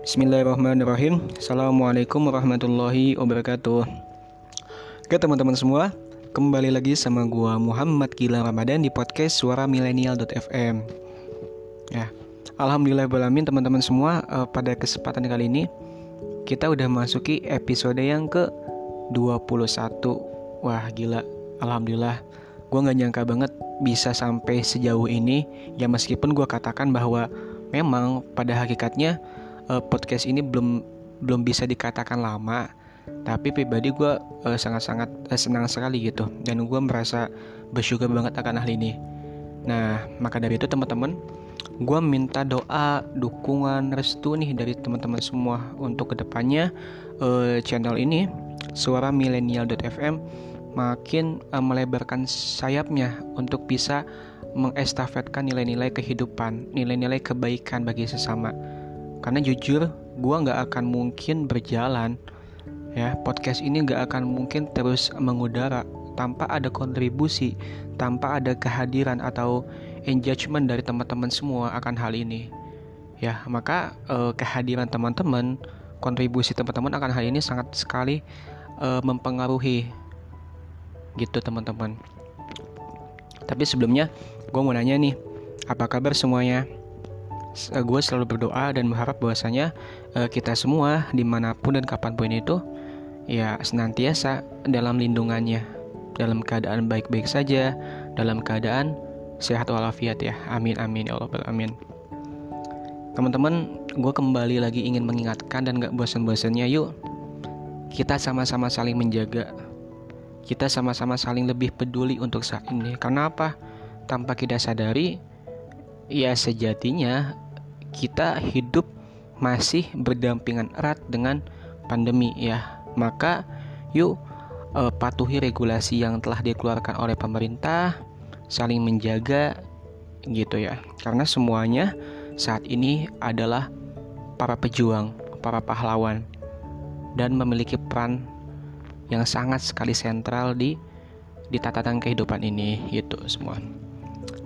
Bismillahirrahmanirrahim. 0.00 1.20
Assalamualaikum 1.36 2.24
warahmatullahi 2.24 3.20
wabarakatuh. 3.20 3.84
Oke 5.04 5.16
teman-teman 5.20 5.52
semua 5.52 5.92
Kembali 6.32 6.72
lagi 6.72 6.96
sama 6.96 7.28
gua 7.28 7.60
Muhammad 7.60 8.08
Gila 8.16 8.40
Ramadan 8.40 8.80
di 8.80 8.88
podcast 8.88 9.36
suara 9.36 9.68
milenial.fm 9.68 10.80
Ya, 11.92 12.08
Alhamdulillah 12.56 13.12
balamin 13.12 13.44
teman-teman 13.44 13.84
semua. 13.84 14.24
Uh, 14.32 14.48
Pada 14.48 14.72
kesempatan 14.72 15.28
kali 15.28 15.52
ini 15.52 15.68
Kita 16.48 16.72
udah 16.72 16.88
masuki 16.88 17.44
episode 17.44 18.00
yang 18.00 18.24
ke 18.24 18.48
21 19.12 20.64
Wah 20.64 20.88
gila. 20.96 21.20
Alhamdulillah. 21.60 22.24
Gue 22.72 22.80
gak 22.88 22.96
nyangka 22.96 23.28
banget 23.28 23.52
bisa 23.84 24.16
sampai 24.16 24.64
sejauh 24.64 25.12
ini. 25.12 25.44
Ya 25.76 25.92
meskipun 25.92 26.32
gue 26.32 26.48
katakan 26.48 26.88
bahwa 26.88 27.28
Memang 27.70 28.26
pada 28.34 28.56
hakikatnya 28.58 29.22
uh, 29.70 29.78
podcast 29.78 30.26
ini 30.26 30.42
belum 30.42 30.82
belum 31.22 31.46
bisa 31.46 31.64
dikatakan 31.64 32.18
lama 32.18 32.66
tapi 33.22 33.54
pribadi 33.54 33.94
gue 33.94 34.18
uh, 34.18 34.58
sangat-sangat 34.58 35.08
uh, 35.30 35.38
senang 35.38 35.70
sekali 35.70 36.02
gitu. 36.10 36.26
Dan 36.42 36.66
gue 36.66 36.80
merasa 36.82 37.30
bersyukur 37.70 38.10
banget 38.10 38.34
akan 38.34 38.58
hal 38.58 38.70
ini. 38.70 38.98
Nah 39.64 40.02
maka 40.18 40.42
dari 40.42 40.58
itu 40.58 40.66
teman-teman 40.66 41.14
gue 41.80 42.00
minta 42.00 42.44
doa 42.44 43.00
dukungan 43.16 43.96
restu 43.96 44.36
nih 44.36 44.52
dari 44.52 44.76
teman-teman 44.76 45.20
semua 45.20 45.64
untuk 45.80 46.12
ke 46.12 46.20
depannya 46.20 46.68
uh, 47.24 47.56
channel 47.64 47.96
ini 47.96 48.28
suara 48.76 49.08
milenial.fm 49.08 50.20
makin 50.76 51.40
uh, 51.56 51.64
melebarkan 51.64 52.28
sayapnya 52.28 53.20
untuk 53.36 53.64
bisa 53.64 54.04
mengestafetkan 54.50 55.46
nilai-nilai 55.46 55.94
kehidupan, 55.94 56.74
nilai-nilai 56.74 57.22
kebaikan 57.22 57.86
bagi 57.86 58.02
sesama 58.10 58.50
karena 59.20 59.40
jujur 59.40 59.88
gue 60.20 60.36
nggak 60.44 60.68
akan 60.70 60.84
mungkin 60.88 61.48
berjalan 61.48 62.16
ya. 62.96 63.16
Podcast 63.24 63.60
ini 63.64 63.84
nggak 63.84 64.10
akan 64.10 64.26
mungkin 64.26 64.68
terus 64.72 65.12
mengudara 65.16 65.84
tanpa 66.18 66.44
ada 66.50 66.68
kontribusi 66.68 67.56
tanpa 67.96 68.40
ada 68.40 68.52
kehadiran 68.56 69.20
atau 69.20 69.64
engagement 70.08 70.68
dari 70.68 70.80
teman-teman 70.80 71.28
semua 71.28 71.72
akan 71.76 71.94
hal 71.96 72.12
ini 72.16 72.48
ya. 73.20 73.44
Maka 73.46 73.96
eh, 74.08 74.32
kehadiran 74.36 74.88
teman-teman 74.88 75.60
kontribusi 76.00 76.56
teman-teman 76.56 76.96
akan 76.96 77.10
hal 77.12 77.24
ini 77.24 77.40
sangat 77.44 77.72
sekali 77.76 78.24
eh, 78.80 79.00
mempengaruhi 79.04 79.88
gitu 81.20 81.38
teman-teman. 81.40 81.96
Tapi 83.44 83.66
sebelumnya 83.66 84.08
gue 84.50 84.60
mau 84.62 84.72
nanya 84.74 84.94
nih 84.96 85.14
apa 85.68 85.86
kabar 85.86 86.16
semuanya 86.16 86.66
gue 87.56 88.00
selalu 88.00 88.36
berdoa 88.36 88.70
dan 88.70 88.86
berharap 88.90 89.18
bahwasanya 89.18 89.74
uh, 90.14 90.30
kita 90.30 90.54
semua 90.54 91.06
di 91.10 91.26
mana 91.26 91.50
pun 91.52 91.74
dan 91.74 91.82
kapan 91.82 92.14
pun 92.14 92.30
itu 92.30 92.56
ya 93.26 93.58
senantiasa 93.60 94.46
dalam 94.70 94.98
lindungannya 95.02 95.62
dalam 96.14 96.44
keadaan 96.46 96.86
baik-baik 96.86 97.26
saja 97.26 97.74
dalam 98.14 98.42
keadaan 98.44 98.94
sehat 99.40 99.72
walafiat 99.72 100.20
ya. 100.20 100.36
Amin 100.52 100.76
amin 100.78 101.08
ya 101.08 101.16
Allah 101.16 101.42
amin 101.48 101.72
teman-teman 103.14 103.82
gue 103.98 104.12
kembali 104.14 104.62
lagi 104.62 104.86
ingin 104.86 105.02
mengingatkan 105.02 105.66
dan 105.66 105.82
gak 105.82 105.94
bosan-bosannya 105.94 106.66
yuk. 106.70 106.94
Kita 107.90 108.16
sama-sama 108.16 108.70
saling 108.70 108.94
menjaga. 108.94 109.50
Kita 110.46 110.70
sama-sama 110.70 111.18
saling 111.18 111.50
lebih 111.50 111.74
peduli 111.74 112.22
untuk 112.22 112.46
saat 112.46 112.64
ini. 112.70 112.94
Karena 112.94 113.26
apa? 113.28 113.58
Tanpa 114.06 114.38
kita 114.38 114.56
sadari 114.62 115.18
ya 116.10 116.34
sejatinya 116.34 117.38
kita 117.94 118.36
hidup 118.42 118.84
masih 119.40 119.88
berdampingan 119.96 120.68
erat 120.76 121.00
dengan 121.08 121.40
pandemi 121.88 122.34
ya. 122.36 122.82
Maka 122.98 123.46
yuk 123.94 124.18
uh, 124.74 124.90
patuhi 124.90 125.40
regulasi 125.40 126.02
yang 126.02 126.18
telah 126.20 126.42
dikeluarkan 126.42 126.98
oleh 127.00 127.16
pemerintah, 127.16 127.96
saling 128.50 128.82
menjaga 128.82 129.56
gitu 130.28 130.60
ya. 130.60 130.76
Karena 131.00 131.24
semuanya 131.24 131.96
saat 132.36 132.66
ini 132.66 133.08
adalah 133.22 133.72
para 134.36 134.58
pejuang, 134.58 135.14
para 135.40 135.62
pahlawan 135.62 136.26
dan 137.18 137.34
memiliki 137.34 137.78
peran 137.90 138.22
yang 139.10 139.26
sangat 139.26 139.58
sekali 139.62 139.90
sentral 139.90 140.54
di 140.54 140.78
di 141.50 141.58
tatanan 141.58 141.98
kehidupan 141.98 142.46
ini 142.46 142.78
gitu 142.94 143.18
semua. 143.26 143.58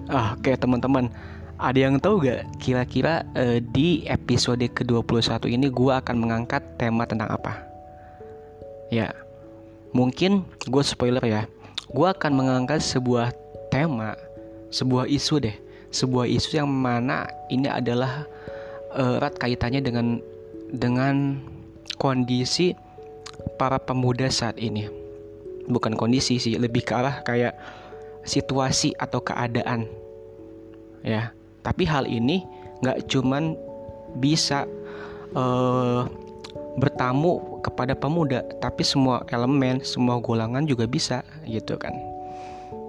Ah, 0.09 0.37
oke 0.37 0.53
teman-teman, 0.57 1.13
ada 1.59 1.79
yang 1.79 2.03
tahu 2.03 2.27
gak 2.27 2.47
kira-kira 2.59 3.23
uh, 3.39 3.59
di 3.73 4.03
episode 4.11 4.63
ke-21 4.63 5.47
ini 5.47 5.71
gue 5.71 5.93
akan 5.93 6.17
mengangkat 6.19 6.63
tema 6.77 7.07
tentang 7.07 7.31
apa? 7.31 7.63
Ya, 8.91 9.15
mungkin 9.95 10.45
gue 10.67 10.83
spoiler 10.83 11.23
ya. 11.23 11.43
Gue 11.95 12.11
akan 12.11 12.33
mengangkat 12.35 12.83
sebuah 12.83 13.31
tema, 13.71 14.19
sebuah 14.75 15.07
isu 15.07 15.43
deh. 15.43 15.57
Sebuah 15.95 16.27
isu 16.27 16.59
yang 16.59 16.71
mana 16.71 17.31
ini 17.51 17.71
adalah 17.71 18.27
uh, 18.95 19.23
erat 19.23 19.39
kaitannya 19.39 19.79
dengan 19.79 20.19
dengan 20.75 21.39
kondisi 22.03 22.75
para 23.55 23.79
pemuda 23.79 24.27
saat 24.27 24.59
ini. 24.59 24.91
Bukan 25.71 25.95
kondisi 25.95 26.43
sih, 26.43 26.59
lebih 26.59 26.83
ke 26.83 26.93
arah 26.93 27.23
kayak 27.23 27.55
situasi 28.27 28.97
atau 28.99 29.23
keadaan 29.23 29.87
ya 31.05 31.37
tapi 31.65 31.89
hal 31.89 32.05
ini 32.05 32.45
nggak 32.85 33.09
cuman 33.09 33.57
bisa 34.21 34.69
uh, 35.33 36.05
bertamu 36.77 37.63
kepada 37.65 37.97
pemuda 37.97 38.45
tapi 38.61 38.85
semua 38.85 39.25
elemen 39.33 39.81
semua 39.81 40.21
golongan 40.21 40.69
juga 40.69 40.85
bisa 40.85 41.25
gitu 41.49 41.81
kan. 41.81 41.97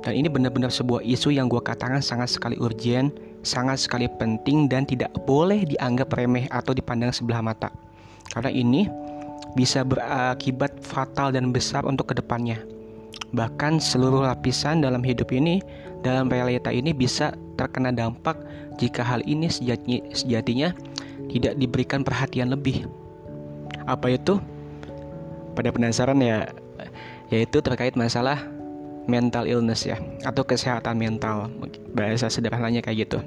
Dan 0.06 0.22
ini 0.22 0.30
benar-benar 0.30 0.70
sebuah 0.70 1.02
isu 1.02 1.34
yang 1.34 1.50
gue 1.50 1.58
katakan 1.58 1.98
sangat 1.98 2.38
sekali 2.38 2.60
urgent 2.62 3.10
sangat 3.42 3.82
sekali 3.82 4.06
penting 4.06 4.70
dan 4.70 4.86
tidak 4.86 5.10
boleh 5.26 5.66
dianggap 5.66 6.14
remeh 6.14 6.46
atau 6.54 6.78
dipandang 6.78 7.10
sebelah 7.10 7.42
mata. 7.42 7.74
Karena 8.30 8.54
ini 8.54 8.86
bisa 9.58 9.82
berakibat 9.82 10.84
fatal 10.84 11.32
dan 11.32 11.50
besar 11.50 11.88
untuk 11.88 12.12
ke 12.12 12.18
depannya 12.18 12.75
Bahkan 13.36 13.84
seluruh 13.84 14.24
lapisan 14.24 14.80
dalam 14.80 15.04
hidup 15.04 15.32
ini, 15.36 15.60
dalam 16.06 16.32
realita 16.32 16.72
ini 16.72 16.96
bisa 16.96 17.36
terkena 17.60 17.92
dampak 17.92 18.40
jika 18.80 19.04
hal 19.04 19.24
ini 19.28 19.52
sejati, 19.52 20.04
sejatinya 20.12 20.72
tidak 21.32 21.56
diberikan 21.60 22.04
perhatian 22.04 22.52
lebih. 22.52 22.88
Apa 23.88 24.16
itu? 24.16 24.40
Pada 25.56 25.72
penasaran 25.72 26.20
ya, 26.20 26.52
yaitu 27.32 27.64
terkait 27.64 27.96
masalah 27.96 28.44
mental 29.08 29.48
illness 29.48 29.88
ya, 29.88 30.00
atau 30.28 30.44
kesehatan 30.44 31.00
mental. 31.00 31.48
Bahasa 31.96 32.28
sederhananya 32.28 32.84
kayak 32.84 33.08
gitu. 33.08 33.20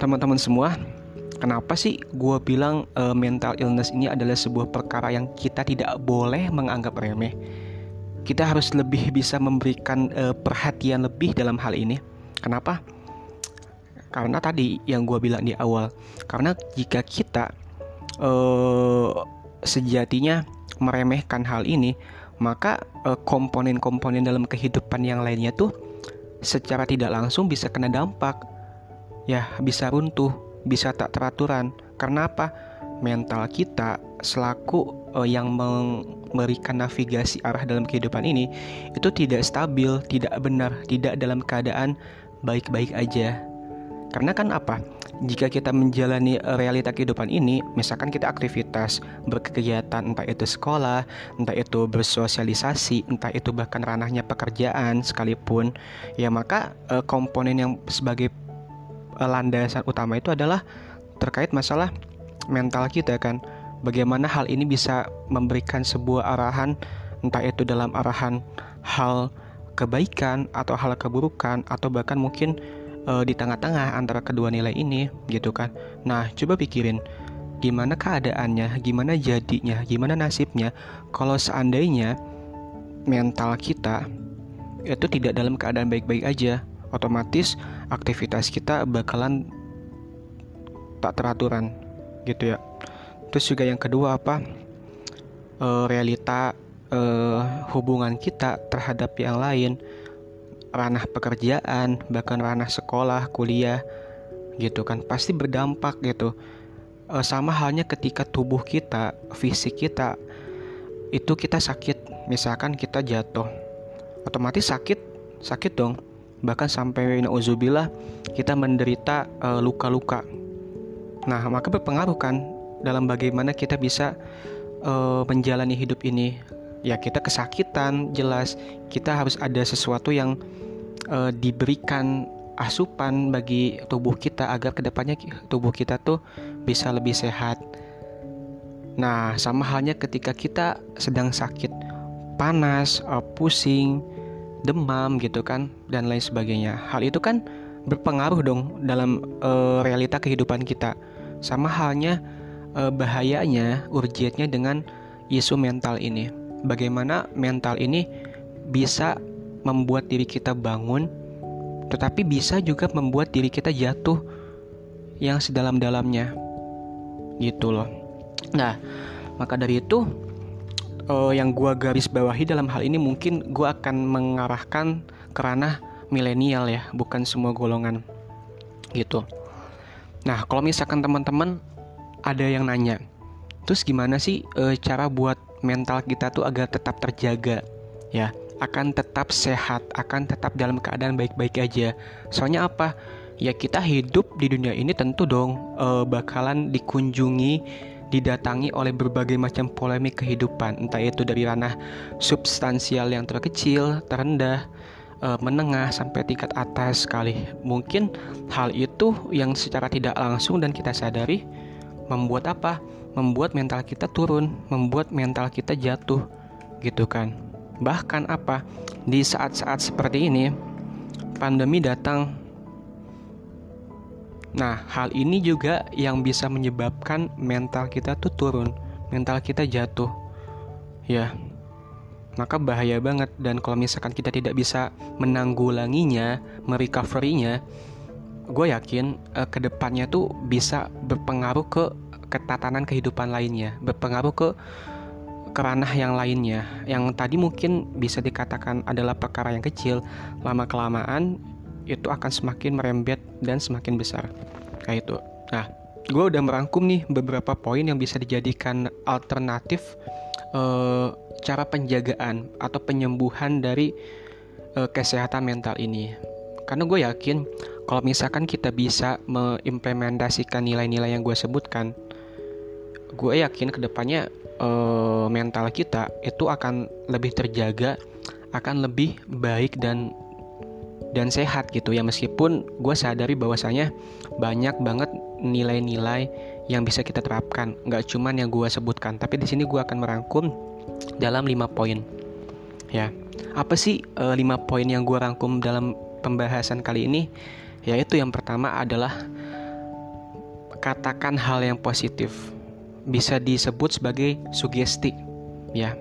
Teman-teman 0.00 0.40
semua, 0.40 0.74
kenapa 1.38 1.76
sih 1.78 2.00
gue 2.16 2.36
bilang 2.42 2.88
uh, 2.96 3.14
mental 3.14 3.54
illness 3.60 3.92
ini 3.92 4.08
adalah 4.08 4.34
sebuah 4.34 4.72
perkara 4.72 5.12
yang 5.12 5.30
kita 5.38 5.62
tidak 5.62 5.94
boleh 6.02 6.48
menganggap 6.48 6.96
remeh? 6.96 7.34
Kita 8.22 8.46
harus 8.46 8.70
lebih 8.74 9.10
bisa 9.10 9.38
memberikan 9.38 10.10
uh, 10.14 10.34
perhatian 10.34 11.06
lebih 11.06 11.34
dalam 11.34 11.58
hal 11.58 11.74
ini. 11.74 11.98
Kenapa? 12.38 12.82
Karena 14.12 14.38
tadi 14.38 14.76
yang 14.84 15.08
gue 15.08 15.16
bilang 15.18 15.42
di 15.46 15.56
awal, 15.56 15.88
karena 16.28 16.52
jika 16.76 17.00
kita 17.00 17.48
uh, 18.20 19.24
sejatinya 19.64 20.44
meremehkan 20.82 21.46
hal 21.46 21.64
ini, 21.64 21.94
maka 22.42 22.82
eh, 23.06 23.18
komponen-komponen 23.22 24.26
dalam 24.26 24.42
kehidupan 24.50 25.06
yang 25.06 25.22
lainnya 25.22 25.54
tuh 25.54 25.70
secara 26.42 26.82
tidak 26.82 27.14
langsung 27.14 27.46
bisa 27.46 27.70
kena 27.70 27.86
dampak, 27.86 28.42
ya 29.30 29.46
bisa 29.62 29.86
runtuh, 29.94 30.34
bisa 30.66 30.90
tak 30.90 31.14
teraturan. 31.14 31.70
Karena 31.94 32.26
apa? 32.26 32.50
Mental 32.98 33.46
kita 33.46 34.02
selaku 34.22 34.94
uh, 35.12 35.26
yang 35.26 35.52
memberikan 35.52 36.80
navigasi 36.80 37.42
arah 37.44 37.66
dalam 37.66 37.84
kehidupan 37.84 38.24
ini 38.24 38.48
itu 38.96 39.08
tidak 39.12 39.44
stabil, 39.44 40.00
tidak 40.08 40.32
benar, 40.40 40.72
tidak 40.88 41.18
dalam 41.18 41.42
keadaan 41.44 41.98
baik-baik 42.46 42.94
aja. 42.94 43.42
Karena 44.12 44.36
kan 44.36 44.52
apa? 44.52 44.80
Jika 45.22 45.46
kita 45.46 45.70
menjalani 45.70 46.36
realita 46.58 46.90
kehidupan 46.90 47.30
ini, 47.30 47.62
misalkan 47.78 48.10
kita 48.10 48.26
aktivitas 48.26 48.98
berkegiatan 49.30 50.02
entah 50.02 50.26
itu 50.26 50.42
sekolah, 50.42 51.06
entah 51.38 51.54
itu 51.54 51.86
bersosialisasi, 51.86 53.06
entah 53.06 53.30
itu 53.30 53.54
bahkan 53.54 53.86
ranahnya 53.86 54.26
pekerjaan 54.26 55.00
sekalipun, 55.00 55.70
ya 56.18 56.28
maka 56.28 56.74
uh, 56.90 57.00
komponen 57.06 57.56
yang 57.56 57.72
sebagai 57.86 58.34
landasan 59.16 59.86
utama 59.86 60.18
itu 60.18 60.34
adalah 60.34 60.66
terkait 61.22 61.54
masalah 61.54 61.94
mental 62.50 62.90
kita 62.90 63.14
kan 63.20 63.38
bagaimana 63.82 64.30
hal 64.30 64.48
ini 64.48 64.64
bisa 64.64 65.06
memberikan 65.28 65.82
sebuah 65.82 66.38
arahan 66.38 66.78
entah 67.22 67.42
itu 67.42 67.62
dalam 67.62 67.94
arahan 67.94 68.42
hal 68.82 69.30
kebaikan 69.78 70.50
atau 70.52 70.74
hal 70.74 70.94
keburukan 70.98 71.64
atau 71.70 71.88
bahkan 71.88 72.18
mungkin 72.18 72.58
e, 73.06 73.12
di 73.26 73.34
tengah-tengah 73.34 73.94
antara 73.94 74.20
kedua 74.20 74.50
nilai 74.50 74.74
ini 74.74 75.08
gitu 75.30 75.54
kan. 75.54 75.70
Nah, 76.02 76.28
coba 76.34 76.58
pikirin 76.58 76.98
gimana 77.62 77.94
keadaannya, 77.94 78.82
gimana 78.82 79.14
jadinya, 79.14 79.86
gimana 79.86 80.18
nasibnya 80.18 80.74
kalau 81.14 81.38
seandainya 81.38 82.18
mental 83.06 83.54
kita 83.54 84.06
itu 84.82 85.06
tidak 85.06 85.38
dalam 85.38 85.54
keadaan 85.54 85.86
baik-baik 85.86 86.26
aja, 86.26 86.66
otomatis 86.90 87.54
aktivitas 87.88 88.50
kita 88.50 88.82
bakalan 88.82 89.46
tak 90.98 91.18
teraturan 91.18 91.70
gitu 92.26 92.54
ya. 92.54 92.58
Terus 93.32 93.48
juga 93.48 93.64
yang 93.64 93.80
kedua 93.80 94.20
apa? 94.20 94.44
E, 95.56 95.68
realita 95.88 96.52
e, 96.92 97.00
hubungan 97.72 98.20
kita 98.20 98.60
terhadap 98.68 99.16
yang 99.16 99.40
lain, 99.40 99.80
ranah 100.68 101.08
pekerjaan, 101.08 101.96
bahkan 102.12 102.36
ranah 102.36 102.68
sekolah, 102.68 103.32
kuliah 103.32 103.80
gitu 104.60 104.84
kan. 104.84 105.00
Pasti 105.00 105.32
berdampak 105.32 106.04
gitu. 106.04 106.36
E, 107.08 107.24
sama 107.24 107.56
halnya 107.56 107.88
ketika 107.88 108.28
tubuh 108.28 108.60
kita 108.60 109.16
fisik 109.32 109.80
kita 109.80 110.20
itu 111.08 111.32
kita 111.32 111.56
sakit. 111.56 112.28
Misalkan 112.28 112.76
kita 112.76 113.00
jatuh 113.00 113.48
otomatis 114.28 114.68
sakit 114.68 115.00
sakit 115.40 115.72
dong. 115.72 115.96
Bahkan 116.44 116.68
sampai 116.68 117.24
nauzubillah 117.24 117.88
kita 118.36 118.52
menderita 118.52 119.24
luka-luka. 119.64 120.20
Nah 121.24 121.42
maka 121.48 121.70
berpengaruh 121.70 122.18
kan 122.18 122.61
dalam 122.82 123.06
bagaimana 123.06 123.54
kita 123.54 123.78
bisa 123.78 124.14
uh, 124.82 125.22
menjalani 125.26 125.74
hidup 125.74 126.02
ini 126.02 126.38
ya 126.82 126.98
kita 126.98 127.22
kesakitan 127.22 128.10
jelas 128.10 128.58
kita 128.90 129.14
harus 129.14 129.38
ada 129.38 129.62
sesuatu 129.62 130.10
yang 130.10 130.34
uh, 131.08 131.30
diberikan 131.30 132.26
asupan 132.60 133.32
bagi 133.32 133.80
tubuh 133.88 134.14
kita 134.14 134.52
agar 134.52 134.76
ke 134.76 134.84
depannya 134.84 135.16
tubuh 135.48 135.72
kita 135.72 135.96
tuh 136.02 136.20
bisa 136.68 136.92
lebih 136.92 137.16
sehat. 137.16 137.58
Nah, 138.92 139.32
sama 139.40 139.64
halnya 139.64 139.96
ketika 139.96 140.36
kita 140.36 140.76
sedang 141.00 141.32
sakit, 141.32 141.72
panas, 142.36 143.00
uh, 143.08 143.24
pusing, 143.34 144.04
demam 144.68 145.16
gitu 145.16 145.40
kan, 145.40 145.72
dan 145.88 146.12
lain 146.12 146.20
sebagainya. 146.20 146.76
Hal 146.92 147.00
itu 147.00 147.16
kan 147.16 147.40
berpengaruh 147.88 148.44
dong 148.44 148.84
dalam 148.84 149.24
uh, 149.40 149.80
realita 149.80 150.20
kehidupan 150.20 150.62
kita. 150.68 150.92
Sama 151.40 151.72
halnya 151.72 152.20
uh, 152.76 152.92
bahayanya, 152.92 153.84
urgentnya 153.88 154.48
dengan 154.48 154.84
isu 155.32 155.56
mental 155.56 155.96
ini. 155.98 156.28
Bagaimana 156.62 157.26
mental 157.34 157.80
ini 157.80 158.06
bisa 158.70 159.18
membuat 159.66 160.06
diri 160.10 160.26
kita 160.26 160.54
bangun 160.54 161.10
tetapi 161.92 162.24
bisa 162.24 162.56
juga 162.64 162.88
membuat 162.88 163.36
diri 163.36 163.52
kita 163.52 163.68
jatuh 163.68 164.16
yang 165.20 165.36
sedalam-dalamnya. 165.36 166.32
Gitu 167.36 167.68
loh. 167.68 167.84
Nah 168.56 168.80
maka 169.36 169.60
dari 169.60 169.76
itu 169.84 170.08
uh, 171.12 171.36
yang 171.36 171.52
gua 171.52 171.76
garis 171.76 172.08
bawahi 172.08 172.48
dalam 172.48 172.64
hal 172.72 172.80
ini 172.80 172.96
mungkin 172.96 173.52
gua 173.52 173.76
akan 173.76 174.08
mengarahkan 174.08 175.04
ke 175.36 175.40
ranah 175.44 175.84
milenial 176.08 176.64
ya 176.64 176.88
bukan 176.96 177.28
semua 177.28 177.52
golongan. 177.52 178.00
Gitu. 178.96 179.20
Nah 180.24 180.48
kalau 180.48 180.64
misalkan 180.64 181.04
teman-teman 181.04 181.60
ada 182.22 182.46
yang 182.46 182.66
nanya 182.66 183.02
terus 183.66 183.86
gimana 183.86 184.18
sih 184.18 184.42
e, 184.58 184.74
cara 184.78 185.06
buat 185.06 185.38
mental 185.62 186.02
kita 186.02 186.34
tuh 186.34 186.42
agar 186.42 186.66
tetap 186.66 186.98
terjaga 186.98 187.62
ya 188.10 188.34
akan 188.62 188.94
tetap 188.94 189.34
sehat, 189.34 189.82
akan 189.98 190.30
tetap 190.30 190.54
dalam 190.54 190.78
keadaan 190.78 191.18
baik-baik 191.18 191.58
aja. 191.58 191.90
Soalnya 192.30 192.70
apa? 192.70 192.94
Ya 193.42 193.50
kita 193.50 193.82
hidup 193.82 194.38
di 194.38 194.46
dunia 194.46 194.70
ini 194.70 194.94
tentu 194.94 195.26
dong 195.26 195.58
uh, 195.74 196.06
bakalan 196.06 196.70
dikunjungi, 196.70 197.58
didatangi 198.14 198.70
oleh 198.70 198.94
berbagai 198.94 199.34
macam 199.34 199.66
polemik 199.66 200.22
kehidupan, 200.22 200.78
entah 200.78 201.02
itu 201.02 201.26
dari 201.26 201.42
ranah 201.42 201.74
substansial 202.22 203.10
yang 203.10 203.26
terkecil, 203.26 203.98
terendah, 204.06 204.70
uh, 205.26 205.34
menengah 205.42 205.90
sampai 205.90 206.22
tingkat 206.22 206.54
atas 206.54 207.02
sekali. 207.02 207.34
Mungkin 207.66 208.14
hal 208.46 208.70
itu 208.70 209.10
yang 209.34 209.58
secara 209.58 209.90
tidak 209.90 210.14
langsung 210.14 210.62
dan 210.62 210.70
kita 210.70 210.94
sadari 210.94 211.42
membuat 212.06 212.50
apa? 212.50 212.82
Membuat 213.12 213.52
mental 213.52 213.84
kita 213.84 214.08
turun, 214.08 214.56
membuat 214.72 215.12
mental 215.12 215.52
kita 215.52 215.76
jatuh, 215.76 216.24
gitu 216.80 217.04
kan. 217.04 217.36
Bahkan 217.82 218.30
apa? 218.30 218.64
Di 219.04 219.20
saat-saat 219.20 219.82
seperti 219.82 220.30
ini, 220.30 220.48
pandemi 221.36 221.82
datang. 221.82 222.32
Nah, 224.52 224.84
hal 224.88 225.10
ini 225.16 225.40
juga 225.40 225.88
yang 225.96 226.20
bisa 226.20 226.46
menyebabkan 226.46 227.32
mental 227.40 227.88
kita 227.88 228.14
tuh 228.20 228.32
turun, 228.32 228.68
mental 229.08 229.40
kita 229.40 229.64
jatuh. 229.64 230.12
Ya. 231.08 231.32
Maka 232.32 232.56
bahaya 232.56 232.96
banget 232.96 233.28
dan 233.36 233.60
kalau 233.60 233.76
misalkan 233.76 234.16
kita 234.16 234.32
tidak 234.32 234.56
bisa 234.56 234.88
menanggulanginya, 235.20 236.40
merecoverynya, 236.64 237.60
gue 238.48 238.66
yakin 238.74 239.18
uh, 239.38 239.46
ke 239.46 239.62
depannya 239.62 240.10
tuh 240.10 240.30
bisa 240.50 240.90
berpengaruh 241.06 241.66
ke 241.70 241.84
ketatanan 242.32 242.88
kehidupan 242.88 243.28
lainnya, 243.28 243.76
berpengaruh 243.84 244.32
ke 244.32 244.48
keranah 245.52 245.92
yang 245.92 246.16
lainnya. 246.16 246.64
Yang 246.88 247.12
tadi 247.14 247.36
mungkin 247.36 247.92
bisa 248.00 248.24
dikatakan 248.24 248.82
adalah 248.88 249.12
perkara 249.12 249.52
yang 249.52 249.60
kecil 249.60 250.00
lama 250.40 250.64
kelamaan 250.64 251.36
itu 251.84 252.08
akan 252.08 252.30
semakin 252.32 252.80
merembet 252.80 253.20
dan 253.44 253.60
semakin 253.60 254.00
besar. 254.00 254.32
Kayak 254.82 255.06
itu. 255.06 255.16
Nah 255.52 255.68
gue 256.08 256.24
udah 256.32 256.42
merangkum 256.42 256.88
nih 256.88 257.06
beberapa 257.06 257.54
poin 257.54 257.84
yang 257.84 258.00
bisa 258.00 258.18
dijadikan 258.18 258.90
alternatif 259.06 259.94
uh, 260.56 261.14
cara 261.44 261.68
penjagaan 261.68 262.48
atau 262.58 262.80
penyembuhan 262.80 263.60
dari 263.60 263.92
uh, 264.74 264.88
kesehatan 264.88 265.44
mental 265.44 265.76
ini. 265.78 266.14
Karena 266.64 266.88
gue 266.88 266.98
yakin 267.04 267.44
kalau 267.86 268.02
misalkan 268.06 268.46
kita 268.46 268.70
bisa 268.70 269.18
mengimplementasikan 269.26 270.62
nilai-nilai 270.62 271.12
yang 271.12 271.26
gue 271.26 271.34
sebutkan 271.34 271.92
gue 273.12 273.44
yakin 273.44 273.68
ke 273.68 273.78
depannya 273.82 274.32
uh, 274.62 275.28
mental 275.28 275.68
kita 275.68 276.08
itu 276.24 276.48
akan 276.48 276.88
lebih 277.12 277.36
terjaga, 277.36 278.00
akan 278.56 278.84
lebih 278.88 279.20
baik 279.28 279.76
dan 279.76 280.16
dan 281.12 281.28
sehat 281.28 281.68
gitu 281.76 281.92
ya. 281.92 282.00
Meskipun 282.00 282.64
gue 282.80 282.94
sadari 282.96 283.36
bahwasanya 283.36 283.92
banyak 284.40 284.80
banget 284.80 285.12
nilai-nilai 285.44 286.30
yang 286.72 286.88
bisa 286.88 287.04
kita 287.04 287.20
terapkan. 287.20 287.76
Nggak 287.84 288.08
cuman 288.08 288.40
yang 288.40 288.48
gue 288.48 288.64
sebutkan 288.70 289.20
tapi 289.20 289.36
di 289.36 289.44
sini 289.44 289.68
gue 289.68 289.80
akan 289.80 290.00
merangkum 290.00 290.48
dalam 291.20 291.44
lima 291.44 291.68
poin. 291.68 292.00
Ya 292.88 293.12
apa 293.52 293.76
sih 293.76 294.00
lima 294.16 294.56
poin 294.56 294.88
yang 294.88 295.04
gue 295.04 295.20
rangkum 295.20 295.60
dalam 295.60 295.92
pembahasan 296.24 296.80
kali 296.80 297.04
ini 297.04 297.28
yaitu 297.82 298.18
yang 298.18 298.30
pertama 298.30 298.78
adalah 298.78 299.26
katakan 300.82 301.38
hal 301.38 301.62
yang 301.62 301.78
positif. 301.78 302.30
Bisa 303.02 303.38
disebut 303.38 303.98
sebagai 303.98 304.38
sugesti 304.54 305.14
ya. 305.74 305.94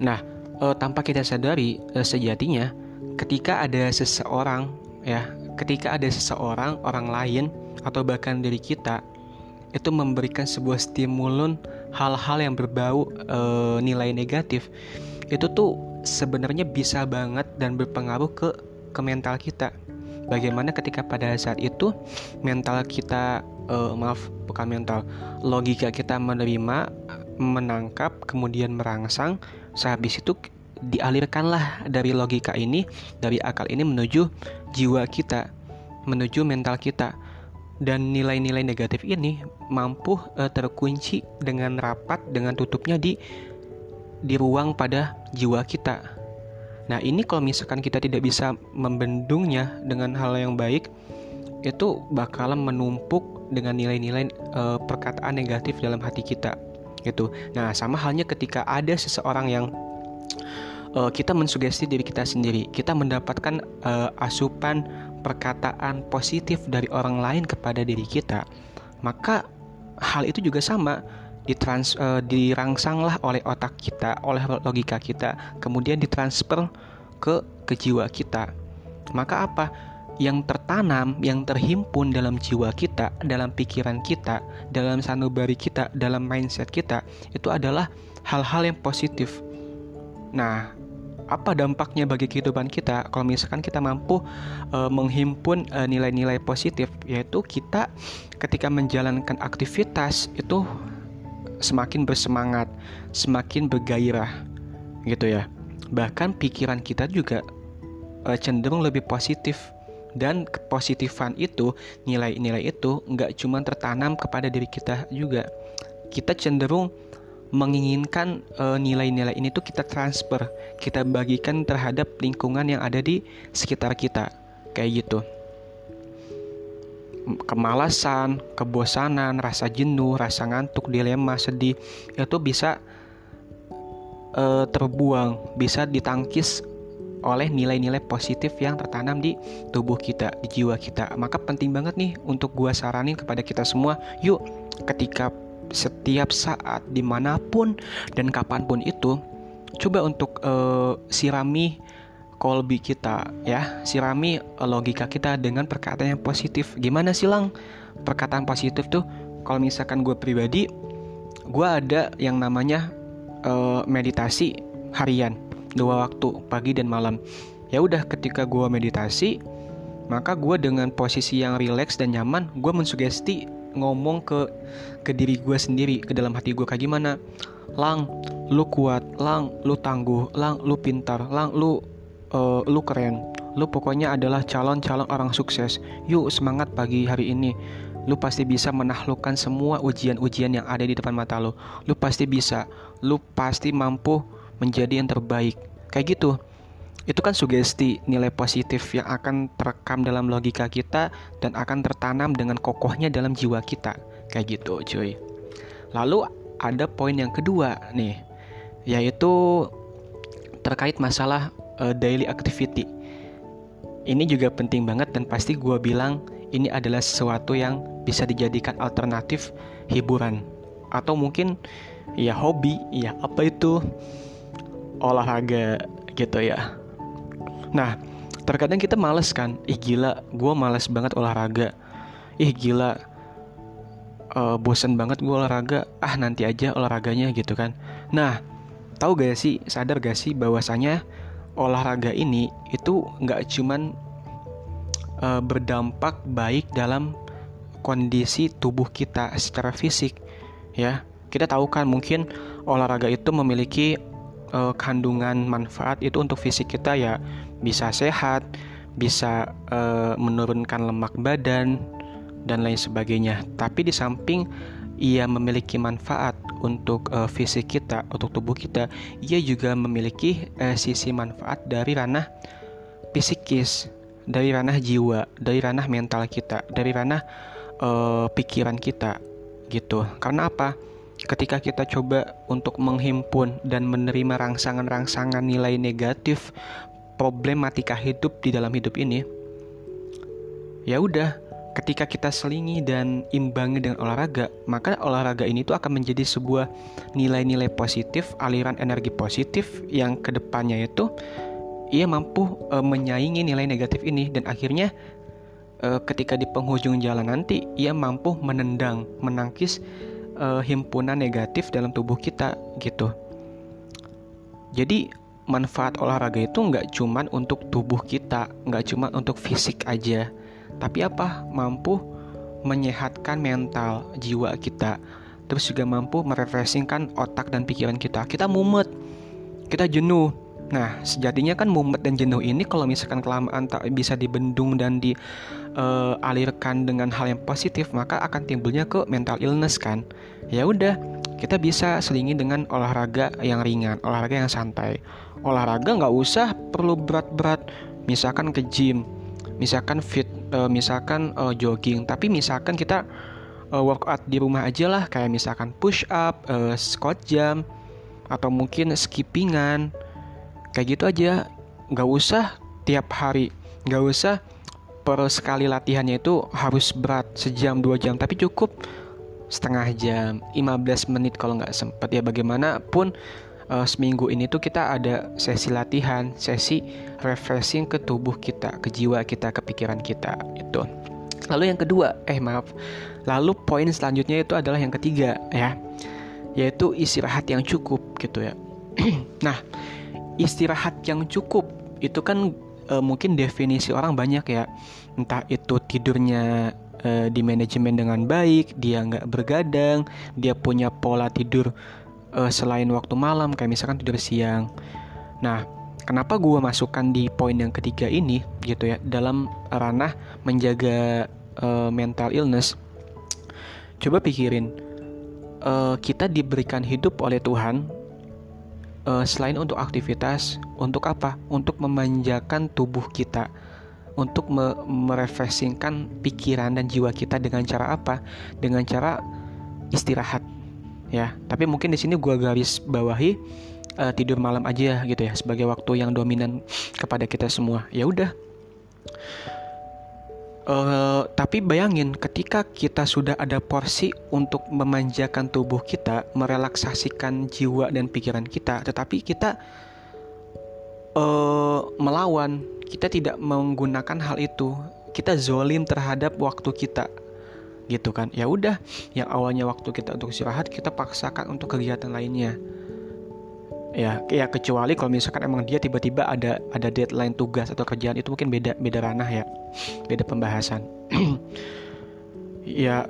Nah 0.00 0.20
e, 0.60 0.66
tanpa 0.76 1.00
kita 1.00 1.24
sadari 1.24 1.80
e, 1.96 2.04
sejatinya 2.04 2.72
ketika 3.16 3.64
ada 3.64 3.88
seseorang 3.92 4.68
ya 5.04 5.24
ketika 5.56 5.96
ada 5.96 6.08
seseorang 6.08 6.80
orang 6.84 7.08
lain 7.08 7.44
atau 7.84 8.04
bahkan 8.04 8.44
dari 8.44 8.60
kita 8.60 9.00
itu 9.72 9.88
memberikan 9.88 10.44
sebuah 10.44 10.80
stimulun 10.80 11.56
hal-hal 11.96 12.38
yang 12.40 12.56
berbau 12.56 13.08
e, 13.28 13.38
nilai 13.80 14.12
negatif 14.12 14.68
itu 15.32 15.46
tuh 15.52 15.78
sebenarnya 16.04 16.64
bisa 16.64 17.04
banget 17.04 17.46
dan 17.56 17.76
berpengaruh 17.76 18.30
ke 18.32 18.48
ke 18.90 19.00
mental 19.00 19.38
kita 19.38 19.72
bagaimana 20.30 20.70
ketika 20.70 21.02
pada 21.02 21.34
saat 21.34 21.58
itu 21.58 21.90
mental 22.44 22.82
kita 22.86 23.42
uh, 23.70 23.92
maaf 23.98 24.30
bukan 24.46 24.66
mental 24.70 25.00
logika 25.42 25.90
kita 25.90 26.18
menerima 26.18 26.90
menangkap 27.40 28.12
kemudian 28.28 28.76
merangsang 28.76 29.40
sehabis 29.74 30.20
itu 30.20 30.36
dialirkanlah 30.80 31.84
dari 31.88 32.12
logika 32.12 32.56
ini 32.56 32.84
dari 33.20 33.40
akal 33.40 33.68
ini 33.68 33.84
menuju 33.84 34.28
jiwa 34.72 35.04
kita 35.08 35.50
menuju 36.08 36.46
mental 36.46 36.80
kita 36.80 37.12
dan 37.80 38.12
nilai-nilai 38.12 38.60
negatif 38.60 39.02
ini 39.08 39.40
mampu 39.72 40.20
uh, 40.36 40.52
terkunci 40.52 41.24
dengan 41.40 41.80
rapat 41.80 42.20
dengan 42.28 42.52
tutupnya 42.52 43.00
di 43.00 43.16
di 44.20 44.36
ruang 44.36 44.76
pada 44.76 45.16
jiwa 45.32 45.64
kita. 45.64 46.19
Nah, 46.90 46.98
ini 46.98 47.22
kalau 47.22 47.46
misalkan 47.46 47.78
kita 47.78 48.02
tidak 48.02 48.26
bisa 48.26 48.58
membendungnya 48.74 49.78
dengan 49.86 50.10
hal 50.18 50.34
yang 50.34 50.58
baik, 50.58 50.90
itu 51.62 52.02
bakalan 52.10 52.58
menumpuk 52.58 53.22
dengan 53.54 53.78
nilai-nilai 53.78 54.26
uh, 54.58 54.80
perkataan 54.90 55.38
negatif 55.38 55.78
dalam 55.78 56.02
hati 56.02 56.26
kita 56.26 56.58
gitu. 57.06 57.30
Nah, 57.54 57.70
sama 57.72 57.94
halnya 57.94 58.26
ketika 58.26 58.66
ada 58.66 58.92
seseorang 58.98 59.46
yang 59.48 59.64
uh, 60.98 61.08
kita 61.12 61.30
mensugesti 61.30 61.86
diri 61.86 62.02
kita 62.02 62.26
sendiri, 62.26 62.66
kita 62.74 62.90
mendapatkan 62.90 63.62
uh, 63.86 64.10
asupan 64.18 64.82
perkataan 65.20 66.02
positif 66.08 66.64
dari 66.66 66.88
orang 66.90 67.20
lain 67.20 67.44
kepada 67.44 67.84
diri 67.84 68.04
kita, 68.08 68.42
maka 69.04 69.44
hal 70.00 70.24
itu 70.24 70.40
juga 70.40 70.64
sama 70.64 71.04
ditrans 71.50 71.98
uh, 71.98 72.22
dirangsanglah 72.22 73.18
oleh 73.26 73.42
otak 73.42 73.74
kita, 73.82 74.22
oleh 74.22 74.46
logika 74.62 75.02
kita, 75.02 75.58
kemudian 75.58 75.98
ditransfer 75.98 76.70
ke 77.18 77.42
ke 77.66 77.74
jiwa 77.74 78.06
kita. 78.06 78.54
Maka 79.10 79.50
apa? 79.50 79.66
Yang 80.22 80.46
tertanam, 80.46 81.18
yang 81.24 81.42
terhimpun 81.42 82.14
dalam 82.14 82.38
jiwa 82.38 82.70
kita, 82.70 83.10
dalam 83.24 83.50
pikiran 83.50 83.98
kita, 84.04 84.38
dalam 84.70 85.02
sanubari 85.02 85.58
kita, 85.58 85.90
dalam 85.96 86.22
mindset 86.22 86.70
kita, 86.70 87.02
itu 87.34 87.50
adalah 87.50 87.90
hal-hal 88.22 88.68
yang 88.68 88.78
positif. 88.78 89.40
Nah, 90.30 90.76
apa 91.30 91.56
dampaknya 91.56 92.04
bagi 92.04 92.26
kehidupan 92.26 92.68
kita 92.68 93.06
kalau 93.08 93.22
misalkan 93.22 93.62
kita 93.62 93.78
mampu 93.78 94.18
uh, 94.74 94.90
menghimpun 94.90 95.70
nilai 95.86 96.10
nilai-nilai 96.10 96.42
positif 96.42 96.90
yaitu 97.06 97.38
kita 97.46 97.86
ketika 98.42 98.66
menjalankan 98.66 99.38
aktivitas 99.38 100.26
itu 100.34 100.66
semakin 101.60 102.08
bersemangat, 102.08 102.66
semakin 103.12 103.68
bergairah 103.68 104.28
gitu 105.06 105.30
ya. 105.30 105.46
Bahkan 105.92 106.40
pikiran 106.40 106.80
kita 106.80 107.06
juga 107.06 107.44
uh, 108.26 108.36
cenderung 108.36 108.82
lebih 108.82 109.04
positif 109.06 109.70
dan 110.18 110.42
kepositifan 110.48 111.38
itu, 111.38 111.70
nilai-nilai 112.08 112.66
itu 112.66 113.04
nggak 113.06 113.38
cuma 113.38 113.62
tertanam 113.62 114.18
kepada 114.18 114.50
diri 114.50 114.66
kita 114.66 115.06
juga. 115.14 115.46
Kita 116.10 116.34
cenderung 116.34 116.90
menginginkan 117.50 118.46
nilai 118.78 119.10
nilai-nilai 119.10 119.34
ini 119.34 119.50
tuh 119.50 119.62
kita 119.62 119.82
transfer, 119.86 120.50
kita 120.78 121.02
bagikan 121.02 121.62
terhadap 121.66 122.06
lingkungan 122.22 122.66
yang 122.66 122.82
ada 122.82 122.98
di 123.02 123.22
sekitar 123.54 123.94
kita. 123.94 124.30
Kayak 124.70 125.02
gitu 125.06 125.18
kemalasan, 127.44 128.40
kebosanan, 128.56 129.38
rasa 129.38 129.68
jenuh, 129.68 130.16
rasa 130.16 130.48
ngantuk, 130.48 130.88
dilema, 130.88 131.36
sedih 131.36 131.76
itu 132.16 132.36
bisa 132.40 132.80
uh, 134.34 134.64
terbuang, 134.68 135.56
bisa 135.60 135.84
ditangkis 135.84 136.64
oleh 137.20 137.52
nilai-nilai 137.52 138.00
positif 138.08 138.56
yang 138.64 138.80
tertanam 138.80 139.20
di 139.20 139.36
tubuh 139.76 140.00
kita, 140.00 140.32
di 140.40 140.48
jiwa 140.48 140.80
kita. 140.80 141.12
Maka 141.20 141.36
penting 141.36 141.68
banget 141.68 141.94
nih 142.00 142.16
untuk 142.24 142.56
gua 142.56 142.72
saranin 142.72 143.12
kepada 143.12 143.44
kita 143.44 143.60
semua, 143.60 144.00
yuk 144.24 144.40
ketika 144.88 145.28
setiap 145.70 146.34
saat 146.34 146.82
di 146.90 147.04
mana 147.04 147.36
pun 147.52 147.76
dan 148.16 148.32
kapan 148.32 148.64
pun 148.64 148.80
itu, 148.82 149.20
coba 149.78 150.02
untuk 150.02 150.40
uh, 150.42 150.96
sirami 151.12 151.78
kolbi 152.40 152.80
kita 152.80 153.28
ya. 153.44 153.84
Sirami 153.84 154.40
eh, 154.40 154.66
logika 154.66 155.04
kita 155.04 155.36
dengan 155.36 155.68
perkataan 155.68 156.16
yang 156.16 156.22
positif. 156.24 156.72
Gimana 156.80 157.12
sih 157.12 157.28
lang? 157.28 157.52
Perkataan 158.08 158.48
positif 158.48 158.88
tuh 158.88 159.04
kalau 159.44 159.60
misalkan 159.60 160.00
gue 160.00 160.16
pribadi 160.16 160.64
gue 161.50 161.66
ada 161.66 162.08
yang 162.16 162.40
namanya 162.40 162.88
uh, 163.44 163.84
meditasi 163.84 164.56
harian. 164.96 165.36
Dua 165.76 166.08
waktu 166.08 166.40
pagi 166.48 166.72
dan 166.72 166.88
malam. 166.88 167.20
Ya 167.68 167.84
udah 167.84 168.02
ketika 168.08 168.48
gue 168.48 168.66
meditasi 168.66 169.38
maka 170.10 170.34
gue 170.34 170.58
dengan 170.58 170.90
posisi 170.90 171.38
yang 171.38 171.54
rileks 171.54 171.94
dan 171.94 172.10
nyaman 172.10 172.50
gue 172.58 172.72
mensugesti 172.74 173.46
ngomong 173.78 174.26
ke 174.26 174.50
ke 175.06 175.14
diri 175.14 175.38
gue 175.38 175.54
sendiri 175.54 176.02
ke 176.02 176.10
dalam 176.10 176.34
hati 176.34 176.56
gue 176.56 176.66
kayak 176.66 176.82
gimana? 176.82 177.20
Lang 177.78 178.08
lu 178.50 178.66
kuat. 178.66 179.02
Lang 179.22 179.54
lu 179.62 179.78
tangguh. 179.78 180.34
Lang 180.34 180.58
lu 180.64 180.74
pintar. 180.74 181.22
Lang 181.30 181.54
lu 181.54 181.78
uh, 182.34 182.62
lu 182.66 182.82
keren. 182.82 183.20
Lu 183.58 183.66
pokoknya 183.66 184.14
adalah 184.14 184.46
calon-calon 184.46 185.10
orang 185.10 185.34
sukses. 185.34 185.82
Yuk 186.06 186.30
semangat 186.30 186.70
pagi 186.74 187.06
hari 187.06 187.34
ini. 187.34 187.54
Lu 188.06 188.16
pasti 188.16 188.46
bisa 188.46 188.72
menaklukkan 188.72 189.36
semua 189.36 189.82
ujian-ujian 189.82 190.56
yang 190.56 190.66
ada 190.66 190.86
di 190.86 190.94
depan 190.96 191.12
mata 191.12 191.36
lu. 191.42 191.52
Lu 191.84 191.94
pasti 191.98 192.24
bisa. 192.24 192.70
Lu 193.02 193.18
pasti 193.34 193.74
mampu 193.74 194.22
menjadi 194.62 195.02
yang 195.02 195.10
terbaik. 195.10 195.58
Kayak 195.90 196.16
gitu. 196.16 196.30
Itu 197.08 197.20
kan 197.26 197.34
sugesti 197.34 197.98
nilai 198.06 198.30
positif 198.30 198.94
yang 198.94 199.08
akan 199.08 199.50
terekam 199.58 200.06
dalam 200.06 200.30
logika 200.30 200.70
kita 200.70 201.10
dan 201.42 201.52
akan 201.58 201.82
tertanam 201.82 202.30
dengan 202.30 202.54
kokohnya 202.54 203.10
dalam 203.10 203.34
jiwa 203.34 203.58
kita. 203.66 203.98
Kayak 204.30 204.60
gitu 204.62 204.78
cuy. 204.86 205.18
Lalu 205.90 206.22
ada 206.60 206.86
poin 206.86 207.16
yang 207.16 207.32
kedua 207.34 207.74
nih 207.96 208.20
yaitu 208.84 209.64
terkait 210.60 210.96
masalah 211.00 211.52
uh, 211.80 211.96
daily 211.96 212.28
activity. 212.28 212.84
Ini 214.04 214.24
juga 214.24 214.48
penting 214.48 214.84
banget 214.88 215.12
dan 215.12 215.28
pasti 215.28 215.56
gue 215.56 215.76
bilang 215.76 216.24
ini 216.52 216.68
adalah 216.72 217.02
sesuatu 217.02 217.52
yang 217.56 217.82
bisa 218.04 218.24
dijadikan 218.24 218.76
alternatif 218.80 219.52
hiburan 219.92 220.42
atau 220.90 221.14
mungkin 221.14 221.54
ya 222.18 222.34
hobi, 222.34 222.78
ya 222.90 223.14
apa 223.22 223.50
itu 223.50 223.78
olahraga 225.00 225.78
gitu 226.18 226.38
ya. 226.42 226.74
Nah, 227.70 227.96
terkadang 228.44 228.82
kita 228.82 228.98
males 228.98 229.30
kan, 229.30 229.54
ih 229.70 229.78
gila, 229.78 230.26
gue 230.34 230.52
males 230.58 230.90
banget 230.90 231.14
olahraga, 231.14 231.70
ih 232.36 232.50
gila, 232.50 232.98
uh, 234.34 234.58
bosen 234.58 234.98
banget 234.98 235.22
gue 235.22 235.30
olahraga, 235.30 235.86
ah 236.02 236.18
nanti 236.18 236.42
aja 236.42 236.74
olahraganya 236.74 237.30
gitu 237.30 237.54
kan. 237.54 237.72
Nah, 238.10 238.42
tahu 238.98 239.14
gak 239.14 239.38
sih, 239.38 239.62
sadar 239.70 240.02
gak 240.02 240.18
sih 240.18 240.34
bahwasanya 240.34 241.06
olahraga 241.58 242.14
ini 242.14 242.50
itu 242.70 243.06
nggak 243.22 243.50
cuman 243.50 243.94
uh, 245.22 245.42
berdampak 245.42 246.18
baik 246.30 246.68
dalam 246.72 247.16
kondisi 247.80 248.52
tubuh 248.52 248.88
kita 248.90 249.32
secara 249.40 249.72
fisik 249.72 250.20
ya. 250.76 251.02
Kita 251.30 251.46
tahu 251.46 251.70
kan 251.70 251.86
mungkin 251.86 252.26
olahraga 252.66 253.06
itu 253.06 253.30
memiliki 253.30 253.94
uh, 254.50 254.74
kandungan 254.74 255.46
manfaat 255.46 256.02
itu 256.02 256.18
untuk 256.18 256.42
fisik 256.42 256.74
kita 256.74 256.98
ya. 256.98 257.22
Bisa 257.62 257.94
sehat 257.94 258.42
bisa 258.98 259.54
uh, 259.70 260.18
menurunkan 260.18 260.90
lemak 260.90 261.14
badan 261.14 261.78
dan 262.44 262.66
lain 262.66 262.78
sebagainya. 262.78 263.46
Tapi 263.54 263.86
di 263.86 263.92
samping 263.94 264.48
ia 265.00 265.24
memiliki 265.24 265.80
manfaat 265.80 266.36
untuk 266.60 267.08
uh, 267.10 267.24
fisik 267.24 267.80
kita, 267.80 268.04
untuk 268.12 268.30
tubuh 268.36 268.52
kita, 268.52 268.86
ia 269.24 269.40
juga 269.40 269.72
memiliki 269.72 270.52
uh, 270.60 270.76
sisi 270.76 271.10
manfaat 271.10 271.64
dari 271.64 271.96
ranah 271.96 272.28
psikis, 273.16 273.88
dari 274.28 274.52
ranah 274.52 274.76
jiwa, 274.76 275.24
dari 275.40 275.58
ranah 275.64 275.88
mental 275.88 276.28
kita, 276.28 276.62
dari 276.70 276.92
ranah 276.92 277.24
uh, 277.80 278.28
pikiran 278.30 278.76
kita, 278.76 279.18
gitu. 279.72 280.04
Karena 280.20 280.52
apa? 280.52 280.76
Ketika 281.20 281.60
kita 281.60 281.84
coba 281.84 282.36
untuk 282.48 282.80
menghimpun 282.80 283.60
dan 283.64 283.84
menerima 283.88 284.40
rangsangan-rangsangan 284.40 285.44
nilai 285.44 285.76
negatif 285.76 286.48
problematika 287.20 287.92
hidup 287.92 288.40
di 288.40 288.52
dalam 288.52 288.72
hidup 288.72 288.96
ini, 288.96 289.20
ya 290.88 290.96
udah 290.96 291.49
ketika 291.74 292.04
kita 292.06 292.30
selingi 292.34 292.82
dan 292.82 293.22
imbangi 293.30 293.78
dengan 293.82 294.02
olahraga, 294.02 294.50
maka 294.66 294.98
olahraga 294.98 295.46
ini 295.46 295.62
tuh 295.62 295.78
akan 295.78 296.02
menjadi 296.02 296.26
sebuah 296.26 296.66
nilai-nilai 297.14 297.70
positif, 297.70 298.34
aliran 298.42 298.74
energi 298.82 299.10
positif 299.10 299.82
yang 299.86 300.18
ke 300.18 300.34
depannya 300.34 300.82
itu 300.82 301.10
ia 301.90 302.06
mampu 302.06 302.58
e, 302.70 302.76
menyaingi 302.78 303.42
nilai 303.42 303.66
negatif 303.66 304.02
ini 304.06 304.30
dan 304.30 304.46
akhirnya 304.46 304.94
e, 305.82 305.98
ketika 306.06 306.38
di 306.38 306.46
penghujung 306.46 307.02
jalan 307.02 307.26
nanti 307.26 307.66
ia 307.74 307.90
mampu 307.90 308.34
menendang, 308.38 309.06
menangkis 309.22 309.82
e, 310.38 310.46
himpunan 310.66 311.18
negatif 311.18 311.70
dalam 311.74 311.90
tubuh 311.90 312.18
kita 312.18 312.54
gitu. 312.78 313.10
Jadi 314.70 315.10
manfaat 315.50 315.98
olahraga 315.98 316.46
itu 316.46 316.62
nggak 316.62 316.94
cuman 316.94 317.26
untuk 317.34 317.66
tubuh 317.74 317.98
kita, 318.06 318.46
nggak 318.70 318.94
cuma 318.94 319.10
untuk 319.10 319.34
fisik 319.34 319.82
aja, 319.90 320.30
tapi 320.80 321.04
apa? 321.04 321.44
Mampu 321.52 322.00
menyehatkan 322.64 323.36
mental 323.36 324.08
jiwa 324.16 324.56
kita. 324.56 324.96
Terus 325.46 325.68
juga 325.68 325.84
mampu 325.84 326.22
merefreshingkan 326.22 327.12
otak 327.18 327.52
dan 327.52 327.68
pikiran 327.68 328.00
kita. 328.00 328.24
Kita 328.24 328.48
mumet. 328.48 328.88
Kita 329.68 329.84
jenuh. 329.84 330.32
Nah 330.70 331.02
sejatinya 331.02 331.58
kan 331.58 331.66
mumet 331.66 332.00
dan 332.06 332.14
jenuh 332.14 332.38
ini 332.38 332.62
kalau 332.62 332.86
misalkan 332.86 333.18
kelamaan 333.18 333.66
tak 333.66 333.82
bisa 333.90 334.14
dibendung 334.14 334.78
dan 334.78 335.02
dialirkan 335.02 336.76
uh, 336.82 336.84
dengan 336.86 337.10
hal 337.10 337.34
yang 337.34 337.42
positif 337.42 337.90
maka 337.90 338.22
akan 338.22 338.46
timbulnya 338.46 338.86
ke 338.86 339.02
mental 339.10 339.34
illness 339.42 339.76
kan. 339.82 340.06
Ya 340.46 340.62
udah 340.62 340.94
kita 341.42 341.58
bisa 341.58 341.98
selingi 341.98 342.38
dengan 342.38 342.70
olahraga 342.70 343.34
yang 343.42 343.66
ringan 343.66 343.98
olahraga 344.06 344.46
yang 344.46 344.50
santai. 344.52 345.02
Olahraga 345.42 345.98
nggak 345.98 346.14
usah 346.14 346.54
perlu 346.70 346.94
berat-berat. 346.94 347.66
Misalkan 348.06 348.54
ke 348.54 348.62
gym 348.70 349.02
misalkan 349.58 350.00
fit 350.00 350.26
uh, 350.52 350.68
misalkan 350.70 351.34
uh, 351.34 351.54
jogging. 351.54 352.06
Tapi 352.06 352.30
misalkan 352.30 352.74
kita 352.78 353.06
uh, 353.70 353.82
workout 353.82 354.22
di 354.26 354.38
rumah 354.38 354.66
aja 354.66 354.86
lah. 354.90 355.04
Kayak 355.06 355.30
misalkan 355.34 355.74
push 355.78 356.06
up 356.10 356.46
uh, 356.50 356.74
squat 356.74 357.18
jam 357.26 357.66
atau 358.30 358.50
mungkin 358.52 358.94
skippingan. 358.94 359.90
Kayak 360.74 360.86
gitu 360.98 361.04
aja. 361.06 361.32
Nggak 361.90 362.08
usah 362.08 362.44
tiap 362.86 363.10
hari. 363.10 363.50
Nggak 363.86 364.02
usah 364.04 364.34
per 365.00 365.18
sekali 365.32 365.64
latihannya 365.66 366.20
itu 366.20 366.44
harus 366.52 366.92
berat 366.92 367.26
sejam 367.34 367.80
dua 367.80 367.96
jam. 367.96 368.14
Tapi 368.14 368.38
cukup 368.38 368.70
setengah 369.50 369.90
jam 369.98 370.38
15 370.54 371.10
menit 371.10 371.34
kalau 371.34 371.58
nggak 371.58 371.74
sempat 371.74 372.06
ya 372.14 372.22
bagaimanapun 372.22 373.10
uh, 373.70 373.86
seminggu 373.86 374.28
ini 374.28 374.50
tuh 374.50 374.58
kita 374.58 374.98
ada 374.98 375.30
sesi 375.38 375.70
latihan 375.70 376.34
sesi 376.34 376.82
refreshing 377.22 377.86
ke 377.86 378.02
tubuh 378.02 378.36
kita 378.36 378.76
ke 378.82 378.90
jiwa 378.92 379.22
kita 379.24 379.54
ke 379.54 379.60
pikiran 379.62 380.02
kita 380.02 380.36
itu 380.58 380.84
lalu 381.50 381.74
yang 381.74 381.78
kedua 381.78 382.14
eh 382.30 382.38
maaf. 382.38 382.70
Lalu 383.26 383.52
poin 383.66 383.90
selanjutnya 383.90 384.46
itu 384.46 384.54
adalah 384.54 384.78
yang 384.78 384.94
ketiga 384.94 385.36
ya. 385.50 385.74
Yaitu 386.54 386.94
istirahat 386.94 387.50
yang 387.50 387.66
cukup 387.66 388.16
gitu 388.22 388.46
ya. 388.46 388.54
Nah 389.46 389.58
istirahat 390.38 391.02
yang 391.04 391.26
cukup 391.26 391.66
itu 392.00 392.22
kan 392.22 392.54
e, 392.88 392.94
mungkin 393.02 393.34
definisi 393.34 393.90
orang 393.90 394.14
banyak 394.14 394.46
ya. 394.46 394.64
Entah 395.18 395.44
itu 395.50 395.76
tidurnya 395.84 396.72
e, 397.02 397.28
di 397.28 397.42
manajemen 397.42 397.98
dengan 397.98 398.24
baik 398.24 398.78
dia 398.78 399.04
nggak 399.04 399.26
bergadang 399.28 400.06
dia 400.38 400.54
punya 400.56 400.88
pola 400.88 401.28
tidur 401.28 401.74
e, 402.34 402.50
selain 402.50 402.88
waktu 402.90 403.14
malam 403.18 403.54
kayak 403.54 403.70
misalkan 403.70 403.98
tidur 404.00 404.18
siang 404.18 404.70
nah 405.42 405.64
kenapa 406.04 406.36
gue 406.36 406.58
masukkan 406.58 407.06
di 407.12 407.28
poin 407.32 407.54
yang 407.54 407.74
ketiga 407.74 408.08
ini 408.10 408.42
gitu 408.64 408.90
ya 408.90 408.96
dalam 409.02 409.50
ranah 409.70 410.14
menjaga 410.46 411.26
e, 411.58 411.68
mental 411.90 412.30
illness 412.34 412.74
coba 414.00 414.22
pikirin 414.22 414.72
e, 415.60 415.72
kita 416.02 416.26
diberikan 416.30 416.82
hidup 416.82 417.18
oleh 417.20 417.38
Tuhan 417.38 418.00
uh, 419.06 419.24
selain 419.24 419.56
untuk 419.56 419.78
aktivitas, 419.78 420.60
untuk 420.76 421.06
apa? 421.08 421.36
Untuk 421.48 421.78
memanjakan 421.80 422.68
tubuh 422.72 423.08
kita, 423.12 423.48
untuk 424.18 424.50
me 424.52 424.74
merefreshingkan 424.84 426.20
pikiran 426.20 426.76
dan 426.76 426.90
jiwa 426.90 427.14
kita 427.14 427.40
dengan 427.40 427.64
cara 427.64 427.94
apa? 427.94 428.20
Dengan 428.58 428.84
cara 428.84 429.20
istirahat, 429.94 430.42
ya. 431.10 431.36
Tapi 431.50 431.66
mungkin 431.66 431.92
di 431.92 431.98
sini 431.98 432.16
gua 432.16 432.40
garis 432.40 432.80
bawahi 432.82 433.36
uh, 434.00 434.12
tidur 434.14 434.40
malam 434.40 434.64
aja 434.64 435.04
gitu 435.04 435.20
ya 435.20 435.32
sebagai 435.36 435.68
waktu 435.68 436.00
yang 436.00 436.14
dominan 436.14 436.64
kepada 436.96 437.28
kita 437.28 437.50
semua. 437.52 437.86
Ya 437.92 438.06
udah. 438.08 438.32
Uh, 440.70 441.26
tapi 441.34 441.58
bayangin 441.58 442.14
ketika 442.14 442.62
kita 442.62 443.02
sudah 443.02 443.34
ada 443.42 443.58
porsi 443.58 444.14
untuk 444.30 444.62
memanjakan 444.70 445.50
tubuh 445.50 445.82
kita, 445.82 446.22
merelaksasikan 446.38 447.50
jiwa 447.50 447.90
dan 447.90 448.06
pikiran 448.06 448.46
kita, 448.46 448.84
tetapi 448.86 449.18
kita 449.18 449.58
uh, 451.18 451.90
melawan, 451.98 452.62
kita 452.86 453.10
tidak 453.10 453.34
menggunakan 453.42 454.20
hal 454.22 454.38
itu, 454.38 454.76
kita 455.10 455.34
zolim 455.34 455.82
terhadap 455.82 456.38
waktu 456.38 456.70
kita, 456.70 457.10
gitu 457.90 458.14
kan? 458.14 458.30
Ya 458.30 458.46
udah, 458.46 458.78
yang 459.18 459.26
awalnya 459.26 459.66
waktu 459.66 459.90
kita 459.90 460.14
untuk 460.14 460.30
istirahat 460.30 460.70
kita 460.70 460.94
paksakan 460.94 461.50
untuk 461.50 461.74
kegiatan 461.74 462.08
lainnya. 462.14 462.54
Ya 463.90 464.22
ya 464.30 464.46
kecuali 464.46 464.94
kalau 464.94 465.10
misalkan 465.10 465.50
emang 465.50 465.66
dia 465.66 465.82
tiba-tiba 465.82 466.22
ada 466.22 466.62
ada 466.70 466.88
deadline 466.94 467.34
tugas 467.34 467.74
atau 467.74 467.82
kerjaan 467.82 468.14
itu 468.14 468.30
mungkin 468.30 468.46
beda 468.46 468.78
beda 468.78 469.02
ranah 469.02 469.26
ya. 469.26 469.44
Beda 470.06 470.22
pembahasan. 470.22 470.86
Ya 472.60 473.08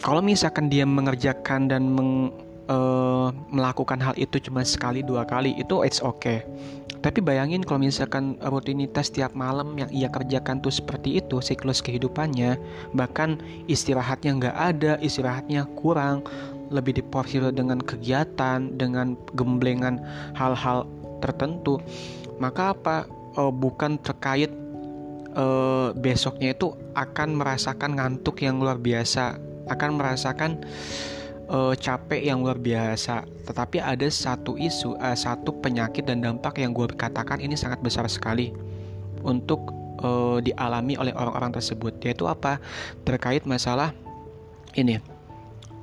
kalau 0.00 0.24
misalkan 0.24 0.72
dia 0.72 0.88
mengerjakan 0.88 1.68
dan 1.68 1.90
meng, 1.90 2.32
uh, 2.70 3.28
melakukan 3.50 3.98
hal 4.00 4.14
itu 4.16 4.40
cuma 4.40 4.64
sekali 4.64 5.02
dua 5.04 5.26
kali 5.26 5.58
itu 5.58 5.82
it's 5.84 6.00
okay 6.00 6.46
tapi 7.00 7.24
bayangin 7.24 7.64
kalau 7.64 7.80
misalkan 7.80 8.36
rutinitas 8.44 9.08
tiap 9.08 9.32
malam 9.32 9.72
yang 9.80 9.88
ia 9.88 10.12
kerjakan 10.12 10.60
tuh 10.60 10.72
seperti 10.72 11.20
itu 11.20 11.40
siklus 11.40 11.80
kehidupannya 11.80 12.60
bahkan 12.92 13.40
istirahatnya 13.72 14.36
nggak 14.36 14.56
ada 14.56 14.92
istirahatnya 15.00 15.64
kurang 15.80 16.24
lebih 16.70 17.00
diporsir 17.00 17.42
dengan 17.50 17.80
kegiatan 17.80 18.76
dengan 18.76 19.16
gemblengan 19.34 19.98
hal-hal 20.36 20.86
tertentu 21.24 21.80
maka 22.38 22.76
apa 22.76 22.96
uh, 23.36 23.52
bukan 23.52 23.96
terkait 24.00 24.52
uh, 25.34 25.96
besoknya 25.96 26.52
itu 26.52 26.76
akan 26.94 27.36
merasakan 27.36 27.96
ngantuk 27.96 28.44
yang 28.44 28.60
luar 28.60 28.76
biasa 28.76 29.40
akan 29.72 29.90
merasakan 29.96 30.60
uh, 31.50 31.74
capek 31.74 32.30
yang 32.30 32.46
luar 32.46 32.56
biasa. 32.56 33.26
Tetapi 33.44 33.82
ada 33.82 34.06
satu 34.06 34.54
isu, 34.54 34.94
uh, 34.96 35.18
satu 35.18 35.58
penyakit 35.58 36.06
dan 36.06 36.22
dampak 36.22 36.62
yang 36.62 36.70
gue 36.70 36.86
katakan 36.94 37.42
ini 37.42 37.58
sangat 37.58 37.82
besar 37.82 38.06
sekali 38.06 38.54
untuk 39.26 39.74
uh, 40.00 40.38
dialami 40.38 40.96
oleh 40.96 41.12
orang-orang 41.12 41.52
tersebut. 41.58 41.98
Yaitu 42.00 42.30
apa? 42.30 42.62
Terkait 43.02 43.42
masalah 43.44 43.92
ini 44.78 45.02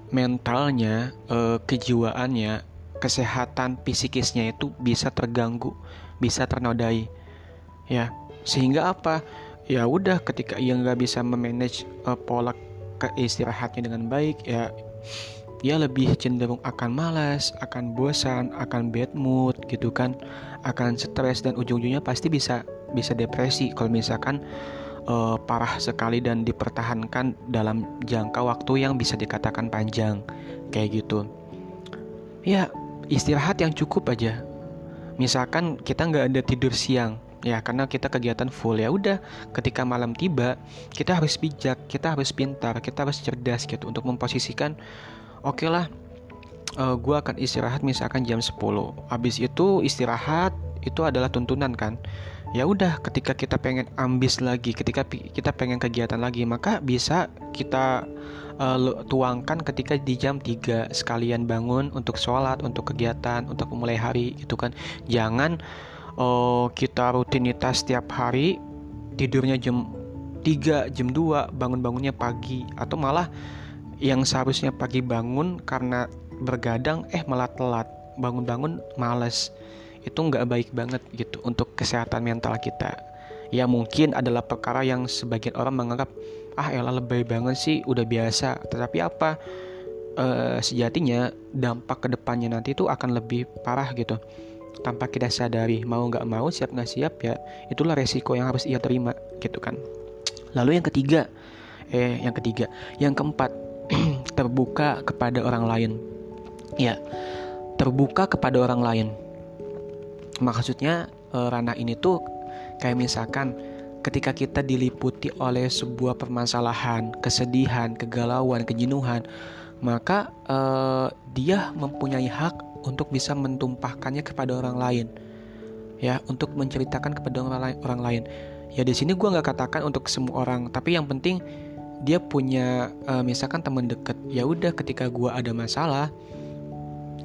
mentalnya, 0.07 1.11
uh, 1.27 1.59
kejiwaannya, 1.67 2.63
kesehatan 3.03 3.83
psikisnya 3.83 4.55
itu 4.55 4.71
bisa 4.79 5.11
terganggu, 5.11 5.75
bisa 6.23 6.47
ternodai. 6.47 7.11
Ya, 7.91 8.15
sehingga 8.47 8.95
apa? 8.95 9.19
Ya 9.67 9.83
udah 9.83 10.23
ketika 10.23 10.55
ia 10.55 10.79
nggak 10.79 11.03
bisa 11.03 11.19
memanage 11.19 11.83
uh, 12.07 12.15
pola 12.15 12.55
keistirahatnya 12.97 13.91
dengan 13.91 14.09
baik 14.09 14.41
ya 14.47 14.73
dia 15.61 15.75
lebih 15.81 16.13
cenderung 16.21 16.61
akan 16.61 16.89
malas, 16.93 17.49
akan 17.65 17.97
bosan, 17.97 18.53
akan 18.53 18.93
bad 18.93 19.09
mood 19.17 19.57
gitu 19.69 19.89
kan, 19.89 20.13
akan 20.61 20.97
stres 20.97 21.41
dan 21.41 21.57
ujung-ujungnya 21.57 22.01
pasti 22.01 22.29
bisa 22.29 22.61
bisa 22.93 23.17
depresi 23.17 23.73
kalau 23.73 23.89
misalkan 23.89 24.39
uh, 25.09 25.35
parah 25.35 25.81
sekali 25.81 26.21
dan 26.21 26.45
dipertahankan 26.45 27.33
dalam 27.49 27.83
jangka 28.05 28.39
waktu 28.43 28.85
yang 28.85 28.95
bisa 28.95 29.17
dikatakan 29.17 29.73
panjang 29.73 30.21
kayak 30.69 31.01
gitu. 31.03 31.25
Ya 32.45 32.69
istirahat 33.09 33.57
yang 33.59 33.73
cukup 33.73 34.13
aja. 34.13 34.45
Misalkan 35.17 35.81
kita 35.81 36.05
nggak 36.05 36.25
ada 36.29 36.41
tidur 36.45 36.69
siang, 36.69 37.17
ya 37.41 37.61
karena 37.61 37.85
kita 37.85 38.09
kegiatan 38.09 38.49
full 38.49 38.77
ya 38.77 38.89
udah 38.89 39.17
ketika 39.53 39.85
malam 39.85 40.13
tiba 40.13 40.57
kita 40.93 41.17
harus 41.17 41.37
bijak 41.37 41.77
kita 41.85 42.13
harus 42.13 42.33
pintar 42.33 42.77
kita 42.81 43.05
harus 43.05 43.21
cerdas 43.21 43.69
gitu 43.69 43.89
untuk 43.89 44.05
memposisikan 44.05 44.73
oke 45.43 45.61
okay 45.61 45.69
lah 45.69 45.85
uh, 46.77 46.93
eh, 46.93 46.95
gue 46.95 47.15
akan 47.17 47.35
istirahat 47.41 47.81
misalkan 47.81 48.23
jam 48.23 48.39
10 48.39 48.55
habis 49.09 49.41
itu 49.41 49.81
istirahat 49.81 50.53
itu 50.87 51.03
adalah 51.03 51.27
tuntunan 51.27 51.75
kan? 51.75 51.99
Ya 52.55 52.63
udah 52.63 53.03
ketika 53.03 53.35
kita 53.35 53.59
pengen 53.59 53.91
ambis 53.99 54.39
lagi 54.39 54.71
ketika 54.71 55.03
kita 55.11 55.51
pengen 55.51 55.83
kegiatan 55.83 56.15
lagi 56.15 56.47
maka 56.47 56.79
bisa 56.79 57.27
kita 57.51 58.07
uh, 58.55 59.03
tuangkan 59.11 59.59
ketika 59.59 59.99
di 59.99 60.15
jam 60.15 60.39
3 60.39 60.95
sekalian 60.95 61.43
bangun 61.43 61.91
untuk 61.91 62.15
sholat 62.15 62.63
untuk 62.63 62.95
kegiatan 62.95 63.43
untuk 63.51 63.67
memulai 63.67 63.99
hari 63.99 64.31
gitu 64.39 64.55
kan? 64.55 64.71
Jangan 65.11 65.59
uh, 66.15 66.71
kita 66.71 67.19
rutinitas 67.19 67.83
setiap 67.83 68.07
hari 68.15 68.55
tidurnya 69.19 69.59
jam 69.59 69.91
3 70.47 70.95
jam 70.95 71.11
2 71.11 71.51
bangun-bangunnya 71.51 72.15
pagi 72.15 72.63
atau 72.79 72.95
malah 72.95 73.27
yang 73.97 74.21
seharusnya 74.25 74.69
pagi 74.69 75.01
bangun 75.01 75.57
karena 75.61 76.05
bergadang 76.41 77.05
eh 77.13 77.25
malah 77.25 77.49
telat. 77.49 77.89
Bangun-bangun 78.17 78.81
males. 78.97 79.53
Itu 80.01 80.25
nggak 80.25 80.45
baik 80.49 80.69
banget 80.73 81.01
gitu 81.13 81.37
untuk 81.45 81.77
kesehatan 81.77 82.25
mental 82.25 82.57
kita. 82.57 82.97
Ya 83.53 83.69
mungkin 83.69 84.11
adalah 84.17 84.43
perkara 84.43 84.81
yang 84.83 85.05
sebagian 85.05 85.55
orang 85.55 85.75
menganggap 85.77 86.09
ah 86.57 86.73
elah 86.73 86.97
lebay 86.97 87.21
banget 87.21 87.55
sih 87.57 87.77
udah 87.85 88.03
biasa. 88.03 88.57
Tetapi 88.73 88.97
apa? 89.05 89.37
E, 90.17 90.25
sejatinya 90.65 91.29
dampak 91.53 92.05
ke 92.05 92.07
depannya 92.09 92.57
nanti 92.57 92.73
itu 92.73 92.89
akan 92.89 93.13
lebih 93.13 93.45
parah 93.61 93.93
gitu. 93.93 94.17
Tanpa 94.81 95.09
kita 95.09 95.29
sadari 95.29 95.85
mau 95.85 96.05
nggak 96.09 96.25
mau 96.25 96.49
siap 96.49 96.73
nggak 96.73 96.89
siap 96.89 97.13
ya 97.21 97.33
itulah 97.69 97.97
resiko 97.97 98.33
yang 98.37 98.49
harus 98.49 98.65
ia 98.65 98.81
terima 98.81 99.13
gitu 99.37 99.61
kan. 99.61 99.77
Lalu 100.57 100.81
yang 100.81 100.85
ketiga 100.85 101.29
eh 101.93 102.17
yang 102.17 102.33
ketiga. 102.33 102.65
Yang 102.97 103.21
keempat 103.21 103.66
terbuka 104.37 105.01
kepada 105.01 105.41
orang 105.41 105.65
lain. 105.65 105.91
Ya, 106.77 107.01
terbuka 107.81 108.29
kepada 108.29 108.61
orang 108.61 108.81
lain. 108.85 109.07
Maksudnya 110.37 111.09
uh, 111.33 111.49
ranah 111.49 111.73
ini 111.73 111.97
tuh 111.97 112.21
kayak 112.77 113.01
misalkan 113.01 113.57
ketika 114.05 114.31
kita 114.31 114.61
diliputi 114.61 115.33
oleh 115.41 115.65
sebuah 115.65 116.15
permasalahan, 116.21 117.17
kesedihan, 117.19 117.97
kegalauan, 117.97 118.61
kejenuhan, 118.61 119.25
maka 119.81 120.29
uh, 120.45 121.09
dia 121.33 121.73
mempunyai 121.73 122.29
hak 122.29 122.61
untuk 122.85 123.09
bisa 123.09 123.33
mentumpahkannya 123.33 124.21
kepada 124.21 124.53
orang 124.53 124.77
lain. 124.77 125.07
Ya, 125.97 126.21
untuk 126.29 126.53
menceritakan 126.53 127.17
kepada 127.17 127.41
orang 127.41 127.61
lain. 127.65 127.77
Orang 127.81 128.01
lain. 128.05 128.23
Ya 128.77 128.85
di 128.85 128.93
sini 128.93 129.17
gue 129.17 129.25
nggak 129.25 129.57
katakan 129.57 129.81
untuk 129.81 130.05
semua 130.05 130.45
orang, 130.45 130.69
tapi 130.69 130.93
yang 130.93 131.09
penting 131.09 131.41
dia 132.05 132.21
punya 132.21 132.93
uh, 133.09 133.25
misalkan 133.25 133.63
teman 133.63 133.89
deket 133.89 134.17
ya 134.29 134.45
udah 134.45 134.73
ketika 134.73 135.09
gue 135.09 135.29
ada 135.29 135.49
masalah 135.55 136.13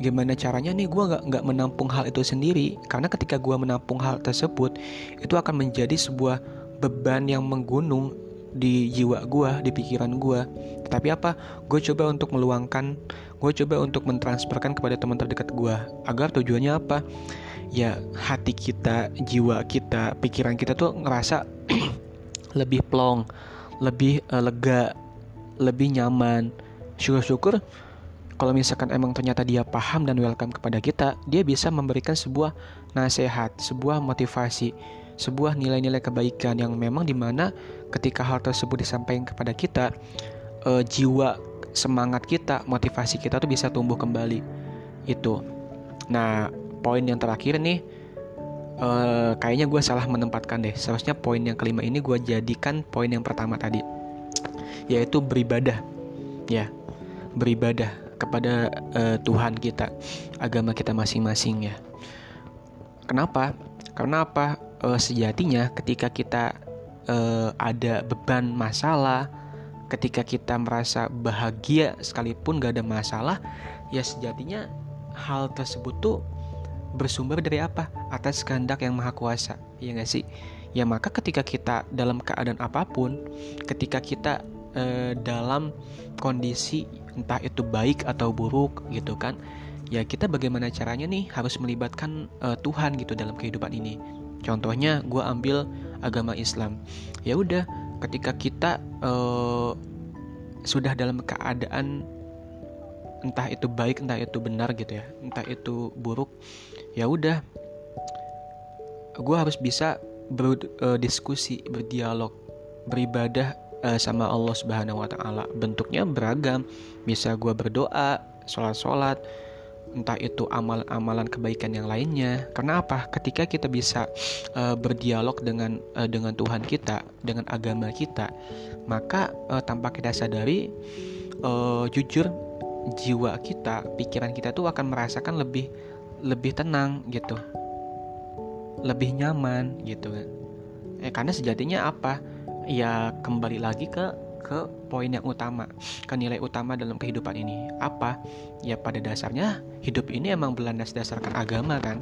gimana 0.01 0.35
caranya 0.35 0.73
nih 0.73 0.89
gue 0.89 1.05
nggak 1.05 1.23
nggak 1.29 1.45
menampung 1.45 1.87
hal 1.87 2.09
itu 2.09 2.25
sendiri 2.25 2.81
karena 2.89 3.07
ketika 3.07 3.39
gue 3.39 3.55
menampung 3.55 4.01
hal 4.01 4.19
tersebut 4.19 4.75
itu 5.21 5.35
akan 5.37 5.63
menjadi 5.63 5.95
sebuah 5.95 6.43
beban 6.83 7.31
yang 7.31 7.47
menggunung 7.47 8.11
di 8.53 8.93
jiwa 8.93 9.25
gue, 9.25 9.51
di 9.65 9.71
pikiran 9.73 10.21
gue. 10.21 10.45
Tapi 10.93 11.09
apa? 11.09 11.35
Gue 11.67 11.81
coba 11.81 12.13
untuk 12.13 12.37
meluangkan, 12.37 12.97
gue 13.41 13.51
coba 13.65 13.81
untuk 13.81 14.05
mentransferkan 14.05 14.77
kepada 14.77 15.01
teman 15.01 15.17
terdekat 15.17 15.49
gue. 15.53 15.73
Agar 16.05 16.29
tujuannya 16.33 16.77
apa? 16.77 17.01
Ya 17.73 17.97
hati 18.13 18.53
kita, 18.53 19.09
jiwa 19.25 19.65
kita, 19.65 20.13
pikiran 20.21 20.61
kita 20.61 20.77
tuh 20.77 20.93
ngerasa 20.93 21.49
lebih 22.61 22.85
plong, 22.93 23.25
lebih 23.83 24.23
uh, 24.31 24.38
lega, 24.38 24.95
lebih 25.59 25.99
nyaman. 25.99 26.55
Syukur-syukur 26.97 27.59
kalau 28.38 28.55
misalkan 28.55 28.90
emang 28.90 29.14
ternyata 29.14 29.47
dia 29.47 29.62
paham 29.62 30.03
dan 30.07 30.18
welcome 30.18 30.51
kepada 30.51 30.79
kita, 30.83 31.14
dia 31.31 31.42
bisa 31.47 31.71
memberikan 31.71 32.14
sebuah 32.14 32.51
nasihat, 32.95 33.55
sebuah 33.59 34.03
motivasi, 34.03 34.75
sebuah 35.21 35.55
nilai-nilai 35.55 36.03
kebaikan 36.03 36.59
yang 36.59 36.75
memang 36.75 37.07
di 37.07 37.14
mana 37.14 37.55
ketika 37.95 38.25
hal 38.25 38.42
tersebut 38.42 38.83
disampaikan 38.83 39.23
kepada 39.23 39.53
kita 39.55 39.95
uh, 40.66 40.83
jiwa 40.83 41.38
semangat 41.73 42.27
kita 42.29 42.66
motivasi 42.68 43.23
kita 43.23 43.40
tuh 43.40 43.49
bisa 43.49 43.71
tumbuh 43.73 43.97
kembali 43.97 44.45
itu 45.09 45.40
nah 46.11 46.51
poin 46.85 47.01
yang 47.01 47.16
terakhir 47.16 47.57
nih 47.62 47.81
uh, 48.79 49.35
kayaknya 49.37 49.67
gue 49.69 49.81
salah 49.85 50.07
menempatkan 50.07 50.63
deh. 50.63 50.73
Seharusnya 50.77 51.13
poin 51.13 51.41
yang 51.43 51.59
kelima 51.59 51.83
ini 51.85 51.99
gue 52.01 52.17
jadikan 52.23 52.81
poin 52.87 53.11
yang 53.11 53.25
pertama 53.27 53.59
tadi. 53.59 53.83
Yaitu 54.87 55.21
beribadah. 55.21 55.83
Ya 56.49 56.69
beribadah 57.33 57.91
kepada 58.21 58.71
uh, 58.95 59.17
Tuhan 59.25 59.57
kita 59.57 59.91
agama 60.39 60.77
kita 60.77 60.95
masing-masing 60.95 61.73
ya. 61.73 61.75
Kenapa? 63.09 63.57
Karena 63.97 64.23
apa? 64.25 64.61
Uh, 64.83 64.99
sejatinya 64.99 65.71
ketika 65.79 66.11
kita 66.11 66.59
uh, 67.07 67.55
ada 67.59 68.03
beban 68.03 68.51
masalah, 68.51 69.31
ketika 69.87 70.27
kita 70.27 70.59
merasa 70.59 71.07
bahagia 71.07 71.95
sekalipun 72.03 72.59
gak 72.59 72.79
ada 72.79 72.85
masalah, 72.85 73.39
ya 73.95 74.03
sejatinya 74.03 74.67
hal 75.15 75.51
tersebut 75.55 75.95
tuh 76.03 76.19
bersumber 76.97 77.41
dari 77.41 77.63
apa? 77.63 77.89
Atas 78.13 78.45
kehendak 78.45 78.85
yang 78.85 78.97
maha 78.97 79.13
kuasa, 79.13 79.57
ya 79.79 79.93
gak 79.97 80.09
sih? 80.09 80.25
Ya 80.73 80.89
maka 80.89 81.13
ketika 81.13 81.45
kita 81.45 81.85
dalam 81.93 82.21
keadaan 82.21 82.57
apa 82.61 82.89
pun, 82.89 83.21
ketika 83.69 84.01
kita 84.01 84.41
uh, 84.73 85.13
dalam 85.21 85.73
kondisi 86.17 86.89
entah 87.13 87.41
itu 87.45 87.61
baik 87.61 88.09
atau 88.09 88.33
buruk 88.33 88.81
gitu 88.89 89.13
kan, 89.17 89.37
ya 89.93 90.01
kita 90.01 90.25
bagaimana 90.25 90.73
caranya 90.73 91.05
nih 91.05 91.29
harus 91.29 91.61
melibatkan 91.61 92.29
uh, 92.41 92.57
Tuhan 92.57 92.97
gitu 92.97 93.13
dalam 93.13 93.37
kehidupan 93.37 93.69
ini 93.77 94.01
Contohnya 94.43 95.01
gue 95.07 95.23
ambil 95.23 95.65
agama 96.03 96.35
Islam. 96.35 96.83
Ya 97.23 97.39
udah, 97.39 97.63
ketika 98.03 98.35
kita 98.35 98.83
uh, 99.01 99.79
sudah 100.67 100.99
dalam 100.99 101.23
keadaan 101.23 102.03
entah 103.23 103.47
itu 103.47 103.71
baik 103.71 104.03
entah 104.03 104.19
itu 104.19 104.43
benar 104.43 104.75
gitu 104.75 104.99
ya, 104.99 105.07
entah 105.23 105.47
itu 105.47 105.95
buruk, 105.95 106.43
ya 106.93 107.09
udah, 107.09 107.41
gue 109.17 109.37
harus 109.37 109.57
bisa 109.61 110.01
berdiskusi, 110.33 111.61
uh, 111.65 111.79
berdialog, 111.79 112.33
beribadah 112.89 113.57
uh, 113.85 113.99
sama 114.01 114.29
Allah 114.29 114.55
Subhanahu 114.57 115.05
Wa 115.05 115.09
Taala. 115.13 115.45
Bentuknya 115.53 116.07
beragam, 116.09 116.65
bisa 117.05 117.37
gue 117.37 117.53
berdoa, 117.53 118.21
sholat-sholat, 118.49 119.21
entah 119.93 120.17
itu 120.19 120.49
amalan-amalan 120.49 121.29
kebaikan 121.29 121.77
yang 121.77 121.87
lainnya. 121.87 122.49
Karena 122.57 122.81
apa? 122.81 123.07
Ketika 123.13 123.45
kita 123.45 123.69
bisa 123.69 124.09
uh, 124.57 124.75
berdialog 124.75 125.39
dengan 125.45 125.79
uh, 125.95 126.09
dengan 126.09 126.33
Tuhan 126.33 126.65
kita, 126.65 127.05
dengan 127.21 127.45
agama 127.53 127.93
kita, 127.93 128.33
maka 128.89 129.31
uh, 129.53 129.61
tanpa 129.61 129.93
kita 129.93 130.11
sadari, 130.11 130.73
uh, 131.45 131.85
jujur 131.93 132.33
jiwa 132.99 133.39
kita, 133.47 133.87
pikiran 133.95 134.35
kita 134.35 134.51
tuh 134.51 134.67
akan 134.67 134.91
merasakan 134.91 135.39
lebih 135.39 135.71
lebih 136.23 136.55
tenang 136.55 137.03
gitu, 137.11 137.35
lebih 138.87 139.19
nyaman 139.19 139.83
gitu 139.83 140.15
kan. 140.15 140.29
Eh, 141.03 141.11
karena 141.11 141.35
sejatinya 141.35 141.91
apa? 141.91 142.23
Ya 142.71 143.11
kembali 143.27 143.59
lagi 143.59 143.91
ke 143.91 144.15
ke 144.43 144.67
poin 144.91 145.11
yang 145.11 145.27
utama, 145.27 145.67
ke 146.07 146.15
nilai 146.15 146.39
utama 146.39 146.79
dalam 146.79 146.99
kehidupan 146.99 147.35
ini. 147.35 147.71
Apa? 147.83 148.19
Ya 148.63 148.79
pada 148.79 149.03
dasarnya 149.03 149.63
hidup 149.83 150.11
ini 150.11 150.35
emang 150.35 150.55
berlandas 150.55 150.95
dasarkan 150.95 151.35
agama 151.35 151.83
kan. 151.83 151.99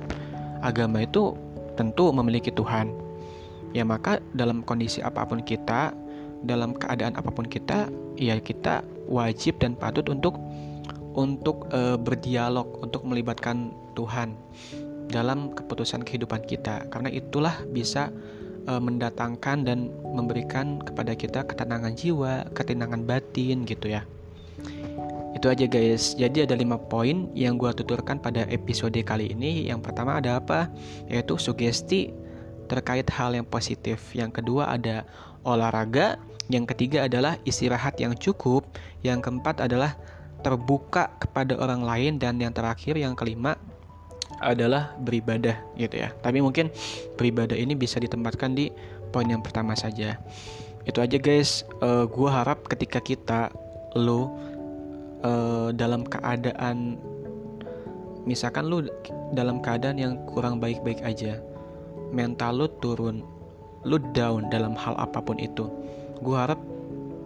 Agama 0.61 1.05
itu 1.05 1.33
tentu 1.81 2.13
memiliki 2.13 2.53
Tuhan. 2.53 2.93
Ya 3.73 3.87
maka 3.87 4.19
dalam 4.37 4.67
kondisi 4.67 5.01
apa 5.01 5.25
pun 5.25 5.41
kita, 5.41 5.97
dalam 6.45 6.77
keadaan 6.77 7.17
apa 7.17 7.31
pun 7.33 7.47
kita, 7.47 7.89
ya 8.19 8.37
kita 8.37 8.85
wajib 9.07 9.63
dan 9.63 9.79
patut 9.79 10.05
untuk 10.11 10.37
untuk 11.15 11.71
e, 11.71 11.97
berdialog, 11.99 12.67
untuk 12.83 13.07
melibatkan 13.07 13.71
Tuhan 14.01 14.33
dalam 15.13 15.53
keputusan 15.53 16.01
kehidupan 16.01 16.49
kita. 16.49 16.89
Karena 16.89 17.13
itulah 17.13 17.61
bisa 17.69 18.09
e, 18.65 18.73
mendatangkan 18.81 19.69
dan 19.69 19.93
memberikan 20.01 20.81
kepada 20.81 21.13
kita 21.13 21.45
ketenangan 21.45 21.93
jiwa, 21.93 22.49
ketenangan 22.57 23.05
batin 23.05 23.69
gitu 23.69 23.93
ya. 23.93 24.09
Itu 25.37 25.53
aja 25.53 25.69
guys. 25.69 26.17
Jadi 26.17 26.49
ada 26.49 26.57
lima 26.57 26.81
poin 26.81 27.29
yang 27.37 27.61
gue 27.61 27.69
tuturkan 27.77 28.17
pada 28.17 28.49
episode 28.49 28.97
kali 29.05 29.37
ini. 29.37 29.69
Yang 29.69 29.93
pertama 29.93 30.17
ada 30.17 30.41
apa? 30.41 30.73
Yaitu 31.13 31.37
sugesti 31.37 32.17
terkait 32.71 33.05
hal 33.13 33.37
yang 33.37 33.45
positif. 33.45 34.01
Yang 34.17 34.41
kedua 34.41 34.73
ada 34.73 35.05
olahraga. 35.45 36.17
Yang 36.51 36.75
ketiga 36.75 37.07
adalah 37.07 37.39
istirahat 37.47 37.99
yang 38.03 38.15
cukup. 38.19 38.67
Yang 39.07 39.29
keempat 39.29 39.65
adalah 39.65 39.95
terbuka 40.41 41.13
kepada 41.21 41.57
orang 41.61 41.85
lain 41.85 42.13
dan 42.17 42.41
yang 42.41 42.51
terakhir 42.51 42.97
yang 42.97 43.13
kelima 43.13 43.61
adalah 44.41 44.97
beribadah 45.05 45.61
gitu 45.77 46.01
ya. 46.01 46.11
Tapi 46.25 46.41
mungkin 46.41 46.73
beribadah 47.21 47.55
ini 47.55 47.77
bisa 47.77 48.01
ditempatkan 48.01 48.57
di 48.57 48.73
poin 49.13 49.29
yang 49.29 49.45
pertama 49.45 49.77
saja. 49.77 50.17
Itu 50.89 51.05
aja 51.05 51.21
guys. 51.21 51.69
Uh, 51.85 52.09
gua 52.09 52.43
harap 52.43 52.65
ketika 52.67 52.99
kita 52.99 53.53
lo 53.95 54.33
uh, 55.21 55.71
dalam 55.77 56.09
keadaan 56.09 56.97
misalkan 58.25 58.69
lu 58.69 58.89
dalam 59.37 59.61
keadaan 59.61 60.01
yang 60.01 60.17
kurang 60.29 60.59
baik-baik 60.59 61.05
aja, 61.05 61.39
mental 62.11 62.65
lu 62.65 62.67
turun, 62.81 63.23
lu 63.85 64.01
down 64.17 64.49
dalam 64.49 64.73
hal 64.73 64.97
apa 64.97 65.21
pun 65.21 65.37
itu. 65.37 65.69
Gua 66.25 66.49
harap 66.49 66.61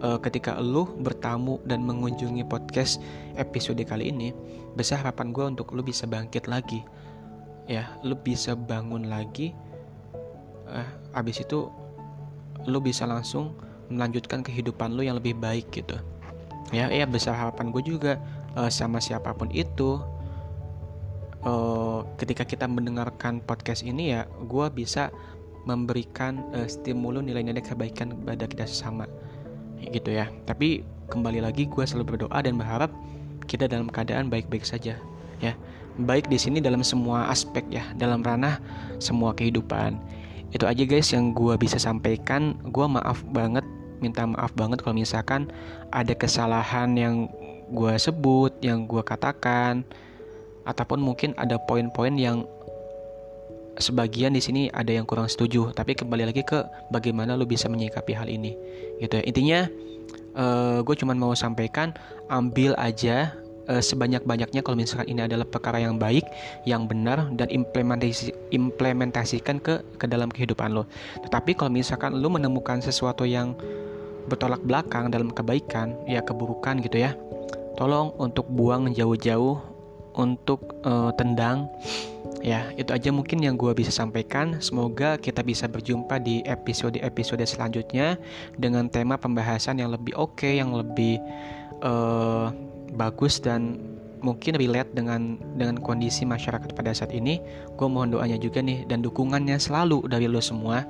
uh, 0.03 0.19
ketika 0.19 0.59
lu 0.59 0.87
bertamu 0.99 1.63
dan 1.63 1.83
mengunjungi 1.83 2.43
podcast 2.47 2.99
episode 3.39 3.79
kali 3.87 4.11
ini, 4.11 4.35
besar 4.75 4.99
harapan 5.03 5.31
gue 5.31 5.45
untuk 5.55 5.71
lu 5.75 5.83
bisa 5.83 6.03
bangkit 6.07 6.47
lagi 6.51 6.83
ya 7.65 7.89
lu 8.05 8.13
bisa 8.17 8.53
bangun 8.53 9.09
lagi 9.09 9.53
eh, 10.69 10.89
abis 11.17 11.41
itu 11.45 11.69
lu 12.65 12.81
bisa 12.81 13.05
langsung 13.05 13.53
melanjutkan 13.89 14.41
kehidupan 14.41 14.97
lu 14.97 15.05
yang 15.05 15.21
lebih 15.21 15.37
baik 15.37 15.69
gitu. 15.69 15.97
Ya 16.73 16.89
ya 16.89 17.05
besar 17.05 17.37
harapan 17.37 17.69
gue 17.69 17.83
juga 17.85 18.17
uh, 18.57 18.73
sama 18.73 18.97
siapa 18.97 19.37
pun 19.37 19.53
itu 19.53 20.01
uh, 21.45 22.01
ketika 22.17 22.41
kita 22.41 22.65
mendengarkan 22.65 23.37
podcast 23.45 23.85
ini 23.85 24.17
ya 24.17 24.25
gue 24.49 24.65
bisa 24.73 25.13
memberikan 25.69 26.41
uh, 26.57 26.65
stimulus 26.65 27.21
nilai-nilai 27.21 27.61
kebaikan 27.61 28.17
kepada 28.17 28.49
kita 28.49 28.65
sesama. 28.65 29.05
Gitu 29.77 30.09
ya. 30.09 30.25
Tapi 30.49 30.81
kembali 31.13 31.45
lagi 31.45 31.69
gue 31.69 31.83
selalu 31.85 32.17
berdoa 32.17 32.41
dan 32.41 32.57
berharap 32.57 32.89
kita 33.45 33.69
dalam 33.69 33.85
keadaan 33.93 34.33
baik-baik 34.33 34.65
saja 34.65 34.97
ya 35.37 35.53
baik 36.01 36.27
di 36.27 36.35
sini 36.35 36.59
dalam 36.59 36.83
semua 36.83 37.31
aspek 37.31 37.63
ya 37.71 37.83
dalam 37.95 38.19
ranah 38.19 38.59
semua 38.99 39.31
kehidupan. 39.31 39.95
Itu 40.51 40.67
aja 40.67 40.83
guys 40.87 41.11
yang 41.11 41.35
gue 41.35 41.55
bisa 41.59 41.79
sampaikan. 41.79 42.55
Gue 42.71 42.87
maaf 42.87 43.23
banget 43.31 43.63
minta 44.03 44.27
maaf 44.27 44.51
banget 44.55 44.83
kalau 44.83 44.95
misalkan 44.95 45.47
ada 45.95 46.11
kesalahan 46.11 46.95
yang 46.95 47.31
gue 47.71 47.93
sebut 47.97 48.53
yang 48.61 48.85
gue 48.85 49.01
katakan 49.01 49.81
ataupun 50.67 51.01
mungkin 51.01 51.33
ada 51.39 51.57
poin-poin 51.57 52.13
yang 52.13 52.45
sebagian 53.75 54.31
di 54.31 54.41
sini 54.43 54.61
ada 54.71 54.91
yang 54.91 55.07
kurang 55.07 55.27
setuju. 55.27 55.71
Tapi 55.71 55.95
kembali 55.95 56.31
lagi 56.31 56.43
ke 56.43 56.63
bagaimana 56.91 57.35
lo 57.35 57.47
bisa 57.47 57.67
menyikapi 57.67 58.15
hal 58.15 58.27
ini 58.27 58.55
gitu 58.99 59.19
ya. 59.19 59.23
Intinya 59.27 59.59
uh, 60.35 60.43
eh, 60.43 60.79
gue 60.83 60.95
cuma 60.95 61.15
mau 61.15 61.35
sampaikan 61.35 61.95
ambil 62.31 62.75
aja 62.79 63.35
uh, 63.67 63.81
sebanyak-banyaknya 63.81 64.61
kalau 64.61 64.77
misalkan 64.77 65.07
ini 65.09 65.25
adalah 65.25 65.45
perkara 65.45 65.81
yang 65.81 65.97
baik, 65.97 66.25
yang 66.65 66.85
benar 66.85 67.29
dan 67.33 67.49
implementasi 67.49 68.33
implementasikan 68.53 69.61
ke 69.61 69.81
ke 69.97 70.05
dalam 70.05 70.29
kehidupan 70.29 70.73
lo. 70.73 70.87
Tetapi 71.25 71.57
kalau 71.57 71.71
misalkan 71.73 72.17
lo 72.17 72.27
menemukan 72.31 72.81
sesuatu 72.81 73.25
yang 73.25 73.57
bertolak 74.25 74.61
belakang 74.65 75.13
dalam 75.13 75.29
kebaikan, 75.29 75.93
ya 76.09 76.21
keburukan 76.21 76.81
gitu 76.81 76.97
ya. 77.01 77.13
Tolong 77.75 78.15
untuk 78.17 78.47
buang 78.47 78.89
jauh-jauh 78.95 79.59
untuk 80.15 80.79
uh, 80.87 81.11
tendang. 81.13 81.67
Ya, 82.45 82.69
itu 82.77 82.93
aja 82.93 83.09
mungkin 83.09 83.41
yang 83.41 83.57
gue 83.57 83.73
bisa 83.73 83.89
sampaikan. 83.89 84.61
Semoga 84.61 85.17
kita 85.17 85.41
bisa 85.41 85.65
berjumpa 85.65 86.21
di 86.21 86.45
episode-episode 86.45 87.41
selanjutnya 87.41 88.21
dengan 88.53 88.85
tema 88.85 89.17
pembahasan 89.17 89.81
yang 89.81 89.89
lebih 89.89 90.13
oke, 90.13 90.45
okay, 90.45 90.61
yang 90.61 90.69
lebih 90.77 91.17
uh, 91.81 92.53
bagus 92.93 93.41
dan 93.41 93.81
mungkin 94.21 94.57
relate 94.57 94.89
dengan 94.97 95.37
dengan 95.57 95.77
kondisi 95.81 96.25
masyarakat 96.25 96.73
pada 96.73 96.93
saat 96.93 97.13
ini. 97.13 97.41
Gue 97.77 97.89
mohon 97.89 98.13
doanya 98.13 98.37
juga 98.37 98.61
nih 98.61 98.85
dan 98.85 99.01
dukungannya 99.01 99.57
selalu 99.57 100.05
dari 100.09 100.29
lo 100.29 100.41
semua 100.41 100.85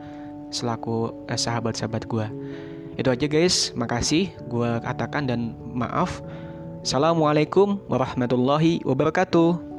selaku 0.52 1.12
eh, 1.28 1.40
sahabat-sahabat 1.40 2.08
gue. 2.08 2.28
Itu 2.96 3.12
aja 3.12 3.28
guys, 3.28 3.76
makasih 3.76 4.32
gue 4.48 4.70
katakan 4.80 5.28
dan 5.28 5.52
maaf. 5.76 6.24
Assalamualaikum 6.86 7.82
warahmatullahi 7.92 8.80
wabarakatuh. 8.88 9.75